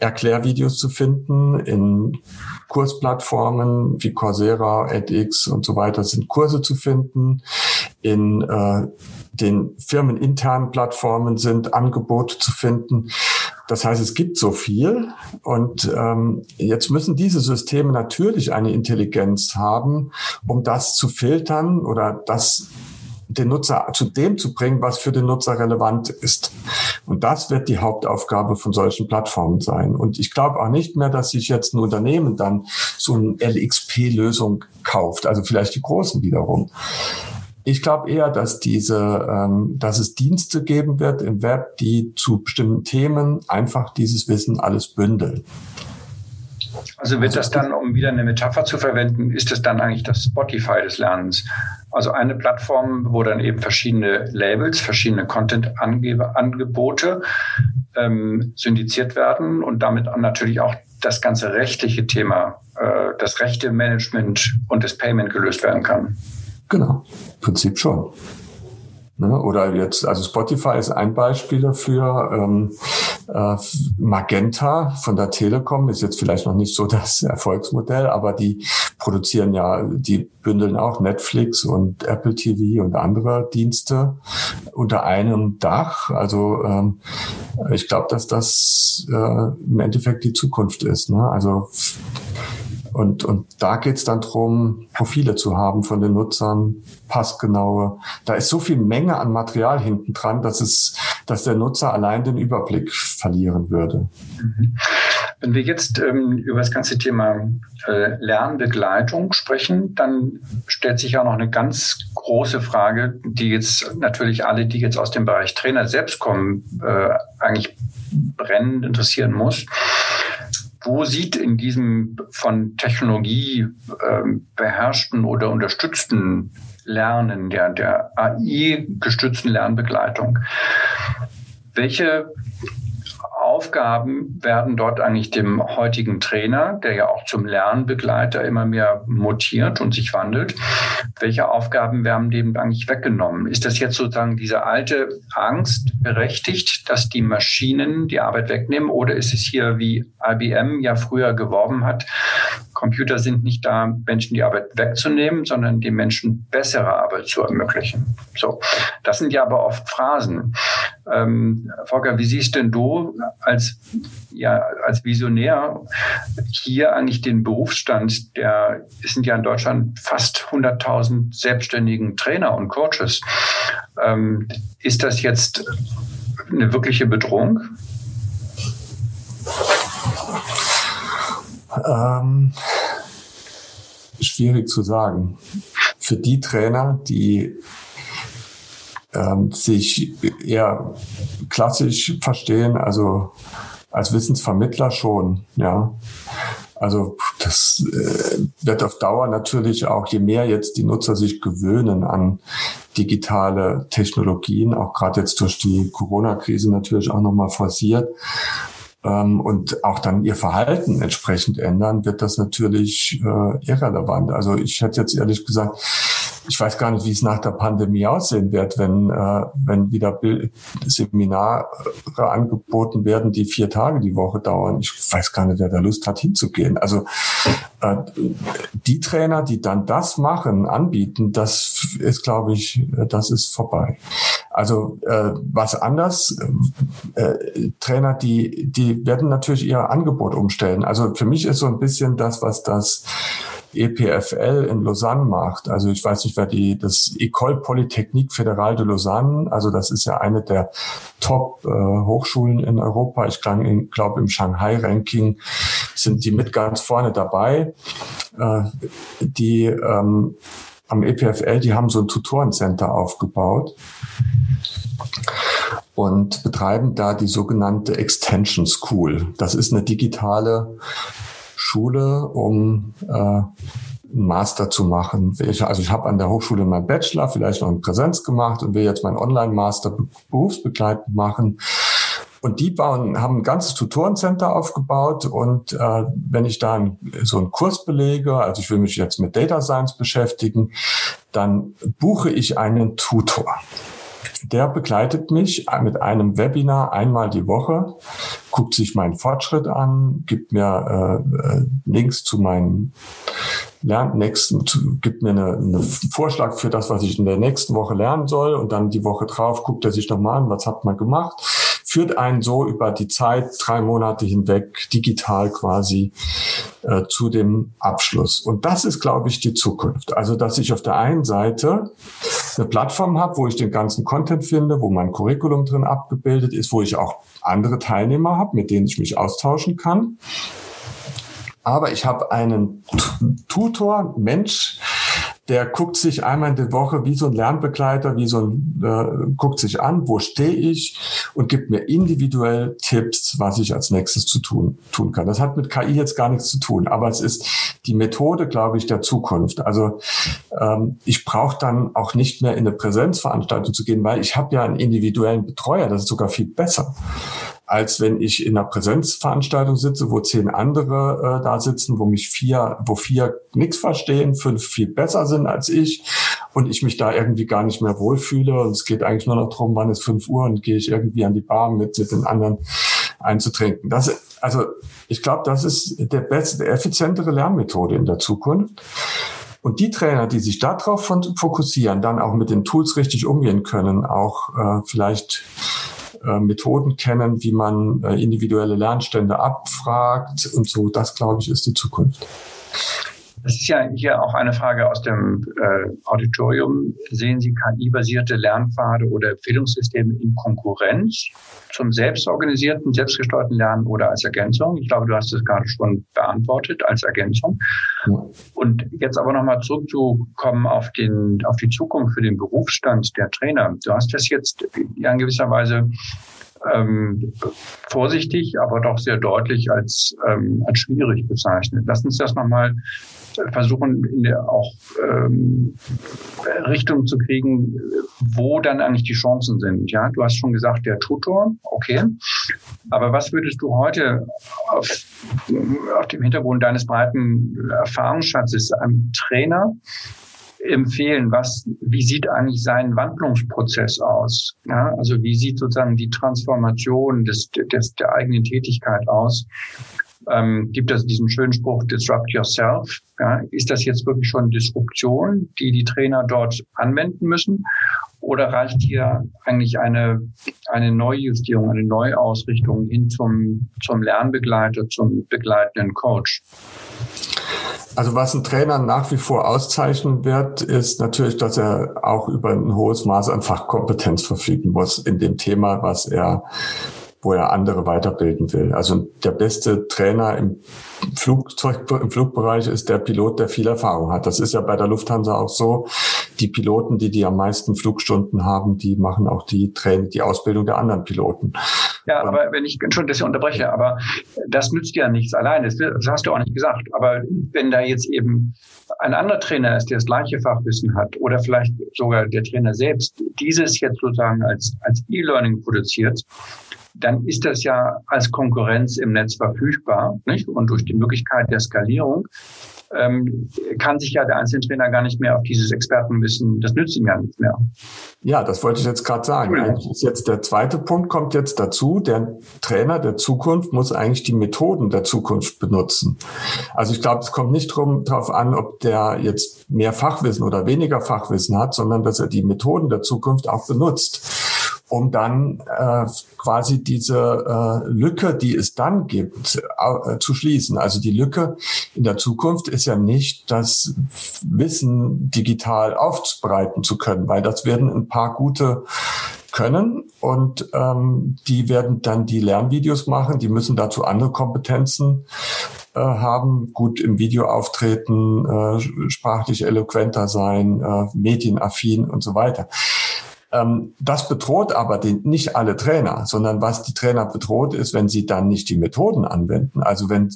[0.00, 1.60] Erklärvideos zu finden.
[1.60, 2.18] In
[2.66, 7.42] Kursplattformen wie Coursera, edX und so weiter sind Kurse zu finden.
[8.02, 8.86] In äh,
[9.32, 13.10] den firmeninternen Plattformen sind Angebote zu finden.
[13.68, 15.08] Das heißt, es gibt so viel
[15.42, 20.12] und ähm, jetzt müssen diese Systeme natürlich eine Intelligenz haben,
[20.46, 22.68] um das zu filtern oder das
[23.28, 26.52] den Nutzer zu dem zu bringen, was für den Nutzer relevant ist.
[27.06, 29.94] Und das wird die Hauptaufgabe von solchen Plattformen sein.
[29.94, 32.66] Und ich glaube auch nicht mehr, dass sich jetzt ein Unternehmen dann
[32.96, 36.70] so eine LXP-Lösung kauft, also vielleicht die Großen wiederum.
[37.68, 42.44] Ich glaube eher, dass diese, ähm, dass es Dienste geben wird im Web, die zu
[42.44, 45.42] bestimmten Themen einfach dieses Wissen alles bündeln.
[46.96, 50.22] Also wird das dann, um wieder eine Metapher zu verwenden, ist das dann eigentlich das
[50.22, 51.44] Spotify des Lernens?
[51.90, 57.22] Also eine Plattform, wo dann eben verschiedene Labels, verschiedene Content-Angebote
[57.96, 64.54] ähm, syndiziert werden und damit natürlich auch das ganze rechtliche Thema, äh, das rechte Management
[64.68, 66.16] und das Payment gelöst werden kann.
[66.68, 67.04] Genau,
[67.34, 68.10] im Prinzip schon.
[69.18, 69.40] Ne?
[69.40, 72.30] Oder jetzt, also Spotify ist ein Beispiel dafür.
[72.32, 72.72] Ähm,
[73.28, 73.56] äh,
[73.98, 78.66] Magenta von der Telekom ist jetzt vielleicht noch nicht so das Erfolgsmodell, aber die
[78.98, 84.16] produzieren ja, die bündeln auch Netflix und Apple TV und andere Dienste
[84.72, 86.10] unter einem Dach.
[86.10, 87.00] Also ähm,
[87.72, 91.08] ich glaube, dass das äh, im Endeffekt die Zukunft ist.
[91.08, 91.26] Ne?
[91.28, 91.70] Also
[92.96, 96.76] und, und da geht's dann drum, Profile zu haben von den Nutzern,
[97.08, 97.98] passgenaue.
[98.24, 102.24] Da ist so viel Menge an Material hinten dran, dass es, dass der Nutzer allein
[102.24, 104.08] den Überblick verlieren würde.
[104.40, 104.78] Mhm.
[105.40, 107.50] Wenn wir jetzt ähm, über das ganze Thema
[107.86, 114.46] äh, Lernbegleitung sprechen, dann stellt sich ja noch eine ganz große Frage, die jetzt natürlich
[114.46, 117.76] alle, die jetzt aus dem Bereich Trainer selbst kommen, äh, eigentlich
[118.38, 119.66] brennend interessieren muss
[120.86, 123.66] wo sieht in diesem von Technologie
[124.08, 126.52] ähm, beherrschten oder unterstützten
[126.84, 130.38] Lernen, der, der AI-gestützten Lernbegleitung,
[131.74, 132.30] welche
[133.56, 139.80] Aufgaben werden dort eigentlich dem heutigen Trainer, der ja auch zum Lernbegleiter immer mehr mutiert
[139.80, 140.54] und sich wandelt,
[141.20, 143.46] welche Aufgaben werden dem eigentlich weggenommen?
[143.46, 149.14] Ist das jetzt sozusagen diese alte Angst berechtigt, dass die Maschinen die Arbeit wegnehmen oder
[149.14, 152.04] ist es hier, wie IBM ja früher geworben hat,
[152.76, 158.16] Computer sind nicht da, Menschen die Arbeit wegzunehmen, sondern den Menschen bessere Arbeit zu ermöglichen.
[158.36, 158.60] So,
[159.02, 160.54] das sind ja aber oft Phrasen.
[161.10, 163.80] Ähm, Volker, wie siehst denn du als,
[164.30, 165.80] ja, als Visionär
[166.50, 172.68] hier eigentlich den Berufsstand der, es sind ja in Deutschland fast 100.000 selbstständigen Trainer und
[172.68, 173.22] Coaches.
[174.04, 174.48] Ähm,
[174.80, 175.64] ist das jetzt
[176.50, 177.60] eine wirkliche Bedrohung?
[181.86, 182.52] Ähm,
[184.20, 185.38] schwierig zu sagen.
[185.98, 187.54] Für die Trainer, die
[189.12, 190.14] ähm, sich
[190.44, 190.94] eher
[191.48, 193.32] klassisch verstehen, also
[193.90, 195.92] als Wissensvermittler schon, ja.
[196.78, 202.04] Also das äh, wird auf Dauer natürlich auch, je mehr jetzt die Nutzer sich gewöhnen
[202.04, 202.38] an
[202.98, 208.10] digitale Technologien, auch gerade jetzt durch die Corona-Krise natürlich auch nochmal forciert,
[209.06, 214.30] ähm, und auch dann ihr Verhalten entsprechend ändern, wird das natürlich äh, irrelevant.
[214.32, 215.78] Also ich hätte jetzt ehrlich gesagt,
[216.48, 220.18] ich weiß gar nicht, wie es nach der Pandemie aussehen wird, wenn, äh, wenn wieder
[220.86, 221.66] Seminare
[222.16, 224.78] angeboten werden, die vier Tage die Woche dauern.
[224.80, 226.78] Ich weiß gar nicht, wer da Lust hat, hinzugehen.
[226.78, 227.04] Also
[227.80, 227.96] äh,
[228.86, 233.98] die Trainer, die dann das machen, anbieten, das ist, glaube ich, das ist vorbei.
[234.50, 236.36] Also äh, was anders,
[237.14, 240.84] äh, Trainer, die, die werden natürlich ihr Angebot umstellen.
[240.84, 243.04] Also für mich ist so ein bisschen das, was das
[243.80, 245.68] EPFL in Lausanne macht.
[245.68, 250.04] Also ich weiß nicht, wer die, das École Polytechnique Fédérale de Lausanne, also das ist
[250.04, 250.70] ja eine der
[251.20, 253.26] Top-Hochschulen äh, in Europa.
[253.26, 255.38] Ich glaube, im Shanghai-Ranking
[255.94, 257.74] sind die mit ganz vorne dabei.
[258.38, 258.62] Äh,
[259.20, 260.36] die ähm,
[260.88, 263.74] am EPFL, die haben so ein Tutorencenter aufgebaut
[265.94, 269.32] und betreiben da die sogenannte Extension School.
[269.38, 270.78] Das ist eine digitale
[271.76, 273.46] Schule, um äh, einen
[274.10, 275.36] Master zu machen.
[275.40, 278.74] Ich, also ich habe an der Hochschule meinen Bachelor, vielleicht noch in Präsenz gemacht und
[278.74, 279.94] will jetzt meinen Online-Master
[280.30, 281.58] berufsbegleitend machen.
[282.40, 287.50] Und die bauen, haben ein ganzes Tutorencenter aufgebaut und äh, wenn ich da so einen
[287.50, 290.70] Kurs belege, also ich will mich jetzt mit Data Science beschäftigen,
[291.32, 293.46] dann buche ich einen Tutor.
[294.44, 297.96] Der begleitet mich mit einem Webinar einmal die Woche,
[298.50, 302.92] guckt sich meinen Fortschritt an, gibt mir äh, äh Links zu meinen
[303.82, 304.64] lernt nächsten,
[305.00, 308.54] gibt mir eine, einen Vorschlag für das, was ich in der nächsten Woche lernen soll.
[308.54, 311.40] Und dann die Woche drauf guckt er sich nochmal an, was hat man gemacht,
[311.96, 316.12] führt einen so über die Zeit, drei Monate hinweg, digital quasi
[316.82, 318.38] äh, zu dem Abschluss.
[318.38, 320.14] Und das ist, glaube ich, die Zukunft.
[320.14, 321.92] Also, dass ich auf der einen Seite
[322.58, 326.70] eine Plattform habe, wo ich den ganzen Content finde, wo mein Curriculum drin abgebildet ist,
[326.70, 330.18] wo ich auch andere Teilnehmer habe, mit denen ich mich austauschen kann
[331.66, 332.84] aber ich habe einen
[333.48, 334.78] Tutor, Mensch,
[335.48, 339.32] der guckt sich einmal in der Woche wie so ein Lernbegleiter, wie so ein, äh,
[339.36, 340.98] guckt sich an, wo stehe ich
[341.34, 345.26] und gibt mir individuell Tipps, was ich als nächstes zu tun, tun kann.
[345.26, 348.76] Das hat mit KI jetzt gar nichts zu tun, aber es ist die Methode, glaube
[348.78, 349.64] ich, der Zukunft.
[349.64, 350.00] Also
[350.58, 354.54] ähm, ich brauche dann auch nicht mehr in eine Präsenzveranstaltung zu gehen, weil ich habe
[354.54, 356.94] ja einen individuellen Betreuer, das ist sogar viel besser
[357.66, 362.28] als wenn ich in einer Präsenzveranstaltung sitze, wo zehn andere äh, da sitzen, wo mich
[362.28, 366.04] vier, wo vier nichts verstehen, fünf viel besser sind als ich
[366.54, 368.60] und ich mich da irgendwie gar nicht mehr wohlfühle.
[368.60, 371.24] Und es geht eigentlich nur noch darum, wann ist fünf Uhr und gehe ich irgendwie
[371.24, 372.58] an die Bar mit, mit den anderen
[373.18, 373.90] einzutrinken.
[373.90, 374.64] Das, also
[375.08, 378.80] ich glaube, das ist der beste, der effizientere Lernmethode in der Zukunft.
[379.60, 384.04] Und die Trainer, die sich darauf fokussieren, dann auch mit den Tools richtig umgehen können,
[384.06, 385.42] auch äh, vielleicht
[386.26, 390.88] äh, Methoden kennen, wie man äh, individuelle Lernstände abfragt und so.
[390.88, 392.26] Das, glaube ich, ist die Zukunft.
[393.46, 396.92] Das ist ja hier auch eine Frage aus dem äh, Auditorium.
[397.12, 401.28] Sehen Sie KI-basierte Lernpfade oder Empfehlungssysteme in Konkurrenz
[401.72, 404.76] zum selbstorganisierten, selbstgesteuerten Lernen oder als Ergänzung?
[404.78, 407.56] Ich glaube, du hast es gerade schon beantwortet als Ergänzung.
[408.08, 408.26] Ja.
[408.54, 413.76] Und jetzt aber nochmal zurückzukommen auf, den, auf die Zukunft für den Berufsstand der Trainer.
[413.84, 414.66] Du hast das jetzt
[414.96, 415.88] ja in gewisser Weise
[416.74, 417.32] ähm,
[417.90, 421.84] vorsichtig, aber doch sehr deutlich als, ähm, als schwierig bezeichnet.
[421.86, 422.74] Lass uns das nochmal
[423.52, 424.72] versuchen, in der auch
[425.02, 425.74] ähm,
[426.66, 427.76] Richtung zu kriegen,
[428.34, 429.90] wo dann eigentlich die Chancen sind.
[429.90, 432.02] Ja, du hast schon gesagt, der Tutor, okay.
[432.90, 434.26] Aber was würdest du heute
[434.68, 434.88] auf,
[435.98, 439.72] auf dem Hintergrund deines breiten Erfahrungsschatzes einem Trainer
[440.68, 441.30] empfehlen?
[441.30, 444.56] Was, wie sieht eigentlich sein Wandlungsprozess aus?
[444.64, 449.46] Ja, also wie sieht sozusagen die Transformation des, des, der eigenen Tätigkeit aus?
[450.30, 453.00] Ähm, gibt es diesen schönen Spruch Disrupt Yourself.
[453.18, 457.64] Ja, ist das jetzt wirklich schon Disruption, die die Trainer dort anwenden müssen?
[458.20, 460.20] Oder reicht hier eigentlich eine,
[460.70, 466.42] eine Neujustierung, eine Neuausrichtung hin zum, zum Lernbegleiter, zum begleitenden Coach?
[467.94, 472.50] Also was ein Trainer nach wie vor auszeichnen wird, ist natürlich, dass er auch über
[472.50, 476.44] ein hohes Maß an Fachkompetenz verfügen muss in dem Thema, was er
[477.26, 478.72] wo er andere weiterbilden will.
[478.72, 480.60] Also der beste Trainer im
[481.16, 484.26] Flugzeug, im Flugbereich ist der Pilot, der viel Erfahrung hat.
[484.26, 485.88] Das ist ja bei der Lufthansa auch so.
[486.38, 490.66] Die Piloten, die die am meisten Flugstunden haben, die machen auch die Training, die Ausbildung
[490.66, 491.52] der anderen Piloten.
[492.06, 493.98] Ja, Und aber wenn ich schon das hier unterbreche, aber
[494.48, 495.64] das nützt ja nichts allein.
[495.64, 496.86] Das, das hast du auch nicht gesagt.
[496.92, 497.22] Aber
[497.52, 498.54] wenn da jetzt eben
[499.00, 503.20] ein anderer Trainer ist, der das gleiche Fachwissen hat oder vielleicht sogar der Trainer selbst
[503.40, 506.22] dieses jetzt sozusagen als, als E-Learning produziert,
[506.98, 510.18] dann ist das ja als Konkurrenz im Netz verfügbar.
[510.26, 510.48] Nicht?
[510.48, 512.26] Und durch die Möglichkeit der Skalierung
[512.94, 517.06] ähm, kann sich ja der Einzeltrainer gar nicht mehr auf dieses Expertenwissen, das nützt ihm
[517.06, 517.56] ja nicht mehr.
[518.22, 519.58] Ja, das wollte ich jetzt gerade sagen.
[519.58, 522.00] Eigentlich ist jetzt der zweite Punkt kommt jetzt dazu.
[522.00, 526.16] Der Trainer der Zukunft muss eigentlich die Methoden der Zukunft benutzen.
[526.74, 530.66] Also ich glaube, es kommt nicht drum, darauf an, ob der jetzt mehr Fachwissen oder
[530.66, 534.55] weniger Fachwissen hat, sondern dass er die Methoden der Zukunft auch benutzt
[534.88, 536.06] um dann äh,
[536.36, 537.44] quasi diese
[537.86, 540.78] äh, Lücke, die es dann gibt, äh, zu schließen.
[540.78, 541.56] Also die Lücke
[541.94, 543.94] in der Zukunft ist ja nicht das
[544.42, 548.84] Wissen digital aufbreiten zu können, weil das werden ein paar gute
[549.56, 555.24] können und ähm, die werden dann die Lernvideos machen, die müssen dazu andere Kompetenzen
[555.94, 562.68] äh, haben, gut im Video auftreten, äh, sprachlich eloquenter sein, äh, medienaffin und so weiter.
[563.52, 568.08] Ähm, das bedroht aber den, nicht alle Trainer, sondern was die Trainer bedroht ist, wenn
[568.08, 569.82] sie dann nicht die Methoden anwenden.
[569.82, 570.30] Also wenn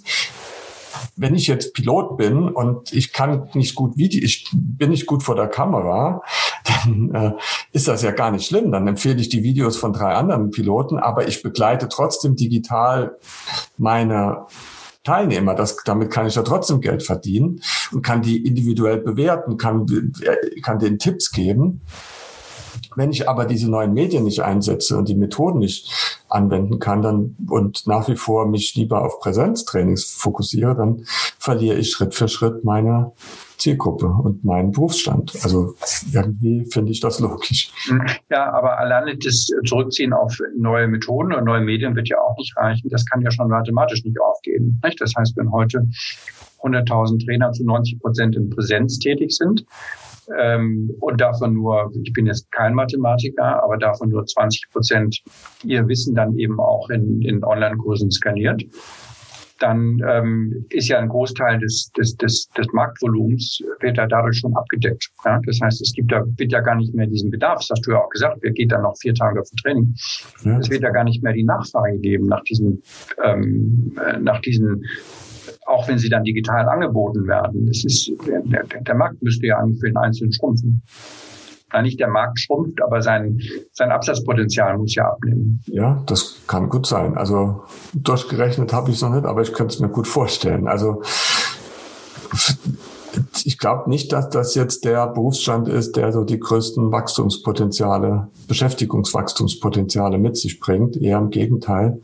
[1.16, 5.22] wenn ich jetzt Pilot bin und ich kann nicht gut Video, ich bin nicht gut
[5.22, 6.22] vor der Kamera,
[6.64, 7.32] dann äh,
[7.72, 8.72] ist das ja gar nicht schlimm.
[8.72, 13.16] Dann empfehle ich die Videos von drei anderen Piloten, aber ich begleite trotzdem digital
[13.76, 14.46] meine
[15.04, 15.54] Teilnehmer.
[15.54, 19.86] Das, damit kann ich ja trotzdem Geld verdienen und kann die individuell bewerten, kann,
[20.22, 21.82] äh, kann denen Tipps geben.
[22.96, 25.90] Wenn ich aber diese neuen Medien nicht einsetze und die Methoden nicht
[26.28, 31.04] anwenden kann dann und nach wie vor mich lieber auf Präsenztrainings fokussiere, dann
[31.38, 33.12] verliere ich Schritt für Schritt meine
[33.58, 35.36] Zielgruppe und meinen Berufsstand.
[35.42, 35.74] Also
[36.12, 37.72] irgendwie finde ich das logisch.
[38.30, 42.56] Ja, aber alleine das Zurückziehen auf neue Methoden und neue Medien wird ja auch nicht
[42.56, 42.88] reichen.
[42.88, 44.80] Das kann ja schon mathematisch nicht aufgehen.
[44.82, 45.00] Nicht?
[45.00, 45.86] Das heißt, wenn heute
[46.62, 49.64] 100.000 Trainer zu 90 Prozent in Präsenz tätig sind,
[50.38, 55.22] ähm, und davon nur, ich bin jetzt kein Mathematiker, aber davon nur 20 Prozent
[55.64, 58.62] ihr Wissen dann eben auch in, in Online-Kursen skaliert,
[59.60, 64.56] dann ähm, ist ja ein Großteil des, des, des, des Marktvolumens wird ja dadurch schon
[64.56, 65.10] abgedeckt.
[65.24, 65.40] Ja?
[65.44, 67.58] Das heißt, es gibt da wird ja gar nicht mehr diesen Bedarf.
[67.58, 68.38] Das hast du ja auch gesagt.
[68.40, 69.94] Wer geht dann noch vier Tage für Training?
[70.44, 70.58] Ja.
[70.58, 72.82] Es wird ja gar nicht mehr die Nachfrage geben nach diesen
[73.22, 74.84] ähm, äh, nach diesen
[75.70, 77.66] auch wenn sie dann digital angeboten werden.
[77.66, 80.82] Das ist, der, der Markt müsste ja für den Einzelnen schrumpfen.
[81.72, 83.40] Na, nicht der Markt schrumpft, aber sein,
[83.72, 85.62] sein Absatzpotenzial muss ja abnehmen.
[85.66, 87.16] Ja, das kann gut sein.
[87.16, 87.62] Also
[87.94, 90.66] durchgerechnet habe ich es noch nicht, aber ich könnte es mir gut vorstellen.
[90.66, 91.02] Also
[93.44, 100.18] ich glaube nicht, dass das jetzt der Berufsstand ist, der so die größten Wachstumspotenziale, Beschäftigungswachstumspotenziale
[100.18, 100.96] mit sich bringt.
[100.96, 102.00] Eher im Gegenteil.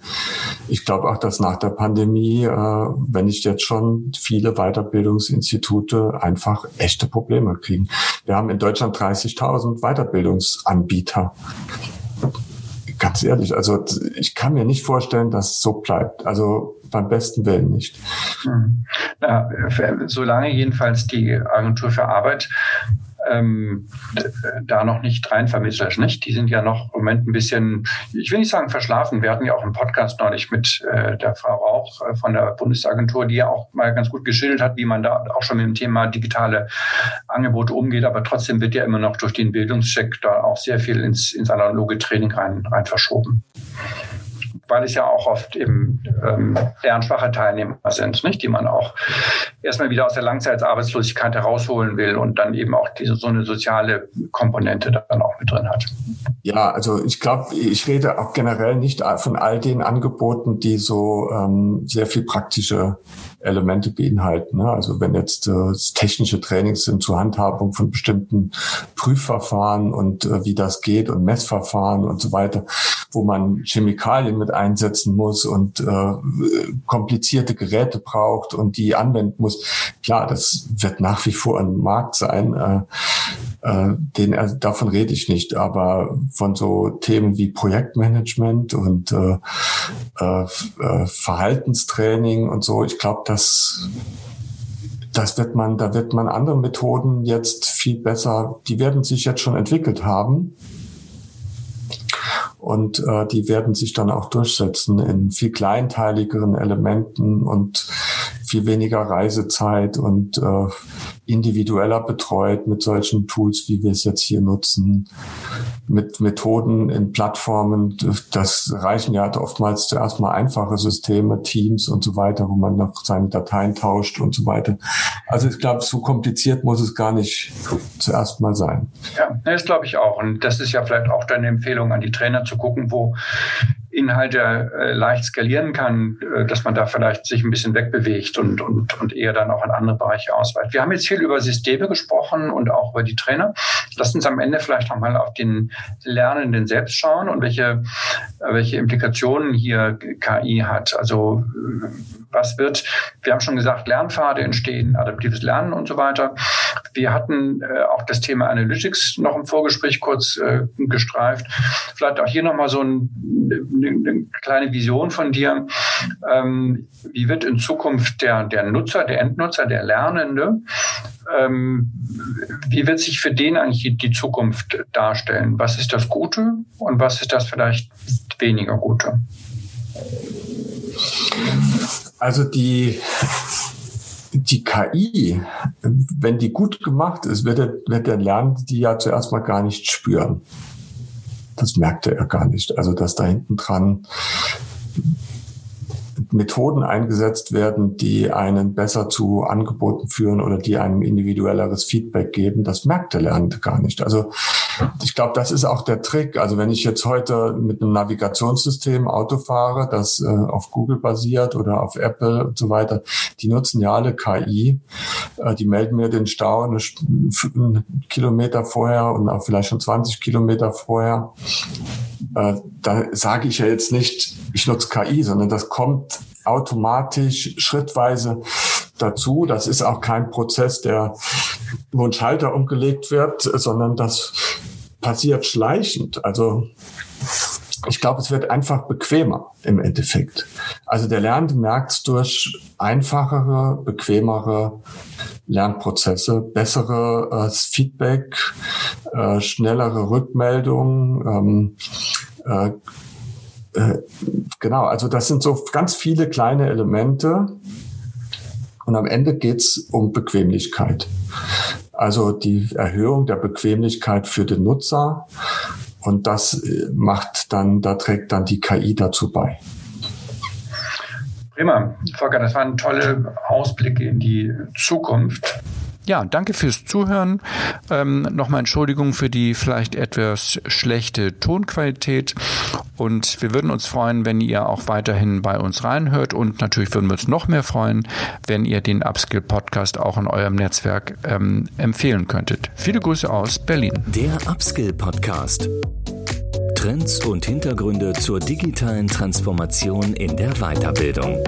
[0.68, 6.66] Ich glaube auch, dass nach der Pandemie, äh, wenn nicht jetzt schon viele Weiterbildungsinstitute einfach
[6.78, 7.88] echte Probleme kriegen.
[8.24, 11.34] Wir haben in Deutschland 30.000 Weiterbildungsanbieter
[12.98, 13.84] ganz ehrlich, also
[14.14, 16.26] ich kann mir nicht vorstellen, dass es so bleibt.
[16.26, 17.98] Also beim besten Willen nicht.
[18.42, 18.86] Hm.
[19.20, 19.48] Ja,
[20.06, 22.48] solange jedenfalls die Agentur für Arbeit
[23.30, 23.88] ähm,
[24.64, 25.98] da noch nicht rein vermittelt.
[25.98, 26.24] Nicht?
[26.26, 29.22] Die sind ja noch im Moment ein bisschen, ich will nicht sagen verschlafen.
[29.22, 32.52] Wir hatten ja auch einen Podcast neulich mit äh, der Frau Rauch äh, von der
[32.52, 35.66] Bundesagentur, die ja auch mal ganz gut geschildert hat, wie man da auch schon mit
[35.66, 36.68] dem Thema digitale
[37.28, 38.04] Angebote umgeht.
[38.04, 41.50] Aber trotzdem wird ja immer noch durch den Bildungscheck da auch sehr viel ins, ins
[41.50, 43.44] analoge Training rein, rein verschoben.
[44.68, 48.42] Weil es ja auch oft eben ähm, lernschwache Teilnehmer sind, nicht?
[48.42, 48.94] die man auch
[49.62, 54.08] erstmal wieder aus der Langzeitarbeitslosigkeit herausholen will und dann eben auch diese, so eine soziale
[54.32, 55.86] Komponente dann auch mit drin hat.
[56.42, 61.30] Ja, also ich glaube, ich rede auch generell nicht von all den Angeboten, die so
[61.30, 62.98] ähm, sehr viel praktische
[63.46, 64.58] Elemente beinhalten.
[64.58, 64.68] Ne?
[64.68, 68.50] Also wenn jetzt äh, technische Trainings sind zur Handhabung von bestimmten
[68.96, 72.66] Prüfverfahren und äh, wie das geht und Messverfahren und so weiter,
[73.12, 76.12] wo man Chemikalien mit einsetzen muss und äh,
[76.86, 79.64] komplizierte Geräte braucht und die anwenden muss.
[80.02, 82.54] Klar, das wird nach wie vor ein Markt sein.
[82.54, 82.80] Äh,
[83.62, 89.38] äh, den, also davon rede ich nicht, aber von so Themen wie Projektmanagement und äh,
[90.20, 93.88] äh, äh Verhaltenstraining und so, ich glaube, das
[95.12, 99.40] das wird man, da wird man andere Methoden jetzt viel besser, die werden sich jetzt
[99.40, 100.56] schon entwickelt haben.
[102.58, 107.86] Und äh, die werden sich dann auch durchsetzen in viel kleinteiligeren Elementen und
[108.46, 110.66] viel weniger Reisezeit und äh,
[111.26, 115.08] individueller betreut mit solchen Tools, wie wir es jetzt hier nutzen,
[115.88, 117.96] mit Methoden in Plattformen.
[118.32, 123.04] Das reichen ja oftmals zuerst mal einfache Systeme, Teams und so weiter, wo man noch
[123.04, 124.78] seine Dateien tauscht und so weiter.
[125.26, 127.52] Also ich glaube, so kompliziert muss es gar nicht
[127.98, 128.88] zuerst mal sein.
[129.16, 130.18] Ja, das glaube ich auch.
[130.18, 133.14] Und das ist ja vielleicht auch deine Empfehlung an die Trainer zu gucken, wo
[133.96, 138.60] Inhalte äh, leicht skalieren kann, äh, dass man da vielleicht sich ein bisschen wegbewegt und,
[138.60, 140.74] und, und eher dann auch in andere Bereiche ausweitet.
[140.74, 143.54] Wir haben jetzt viel über Systeme gesprochen und auch über die Trainer.
[143.96, 145.72] Lass uns am Ende vielleicht nochmal auf den
[146.04, 147.82] Lernenden selbst schauen und welche,
[148.38, 150.94] welche Implikationen hier KI hat.
[150.98, 151.44] Also
[152.30, 152.84] was wird,
[153.22, 156.34] wir haben schon gesagt, Lernpfade entstehen, adaptives Lernen und so weiter.
[156.94, 161.46] Wir hatten äh, auch das Thema Analytics noch im Vorgespräch kurz äh, gestreift.
[161.94, 163.10] Vielleicht auch hier nochmal so ein,
[163.50, 165.66] eine kleine Vision von dir.
[166.32, 170.60] Ähm, wie wird in Zukunft der, der Nutzer, der Endnutzer, der Lernende,
[171.38, 171.92] ähm,
[172.68, 175.58] wie wird sich für den eigentlich die Zukunft darstellen?
[175.58, 177.90] Was ist das Gute und was ist das vielleicht
[178.38, 179.20] weniger Gute?
[182.18, 182.98] Also die,
[184.38, 185.40] die KI,
[185.82, 189.62] wenn die gut gemacht ist, wird der, wird der Lernende die ja zuerst mal gar
[189.62, 190.42] nicht spüren.
[191.56, 192.76] Das merkte er gar nicht.
[192.76, 194.06] Also, dass da hinten dran
[196.32, 202.64] Methoden eingesetzt werden, die einen besser zu Angeboten führen oder die einem individuelleres Feedback geben,
[202.64, 204.02] das merkt der Lernende gar nicht.
[204.02, 204.32] Also
[205.02, 206.36] ich glaube, das ist auch der Trick.
[206.36, 211.54] Also wenn ich jetzt heute mit einem Navigationssystem Auto fahre, das äh, auf Google basiert
[211.54, 213.02] oder auf Apple und so weiter,
[213.40, 214.80] die nutzen ja alle KI.
[215.38, 216.78] Äh, die melden mir den Stau eine,
[217.54, 221.32] einen Kilometer vorher und auch vielleicht schon 20 Kilometer vorher.
[222.34, 228.40] Äh, da sage ich ja jetzt nicht, ich nutze KI, sondern das kommt automatisch schrittweise
[228.98, 229.46] dazu.
[229.46, 231.14] Das ist auch kein Prozess, der
[231.92, 234.32] wo ein Schalter umgelegt wird, sondern das
[235.00, 236.24] passiert schleichend.
[236.24, 236.68] Also
[237.88, 240.46] ich glaube, es wird einfach bequemer im Endeffekt.
[240.86, 244.80] Also der Lernende merkt es durch einfachere, bequemere
[245.46, 248.36] Lernprozesse, bessere äh, Feedback,
[249.12, 251.26] äh, schnellere Rückmeldungen.
[251.26, 251.76] Ähm,
[252.44, 252.70] äh,
[253.78, 254.02] äh,
[254.58, 257.46] genau, also das sind so ganz viele kleine Elemente.
[258.86, 261.08] Und am Ende geht's um Bequemlichkeit.
[261.96, 265.26] Also die Erhöhung der Bequemlichkeit für den Nutzer.
[266.00, 269.58] Und das äh, macht dann, da trägt dann die KI dazu bei.
[271.54, 271.96] Prima.
[272.16, 275.60] Volker, das waren tolle Ausblicke in die Zukunft.
[276.06, 277.40] Ja, danke fürs Zuhören.
[277.90, 282.34] Ähm, Nochmal Entschuldigung für die vielleicht etwas schlechte Tonqualität.
[282.96, 286.32] Und wir würden uns freuen, wenn ihr auch weiterhin bei uns reinhört.
[286.32, 288.06] Und natürlich würden wir uns noch mehr freuen,
[288.46, 292.70] wenn ihr den Upskill Podcast auch in eurem Netzwerk ähm, empfehlen könntet.
[292.76, 293.92] Viele Grüße aus Berlin.
[294.06, 295.68] Der Upskill Podcast.
[296.76, 301.42] Trends und Hintergründe zur digitalen Transformation in der Weiterbildung.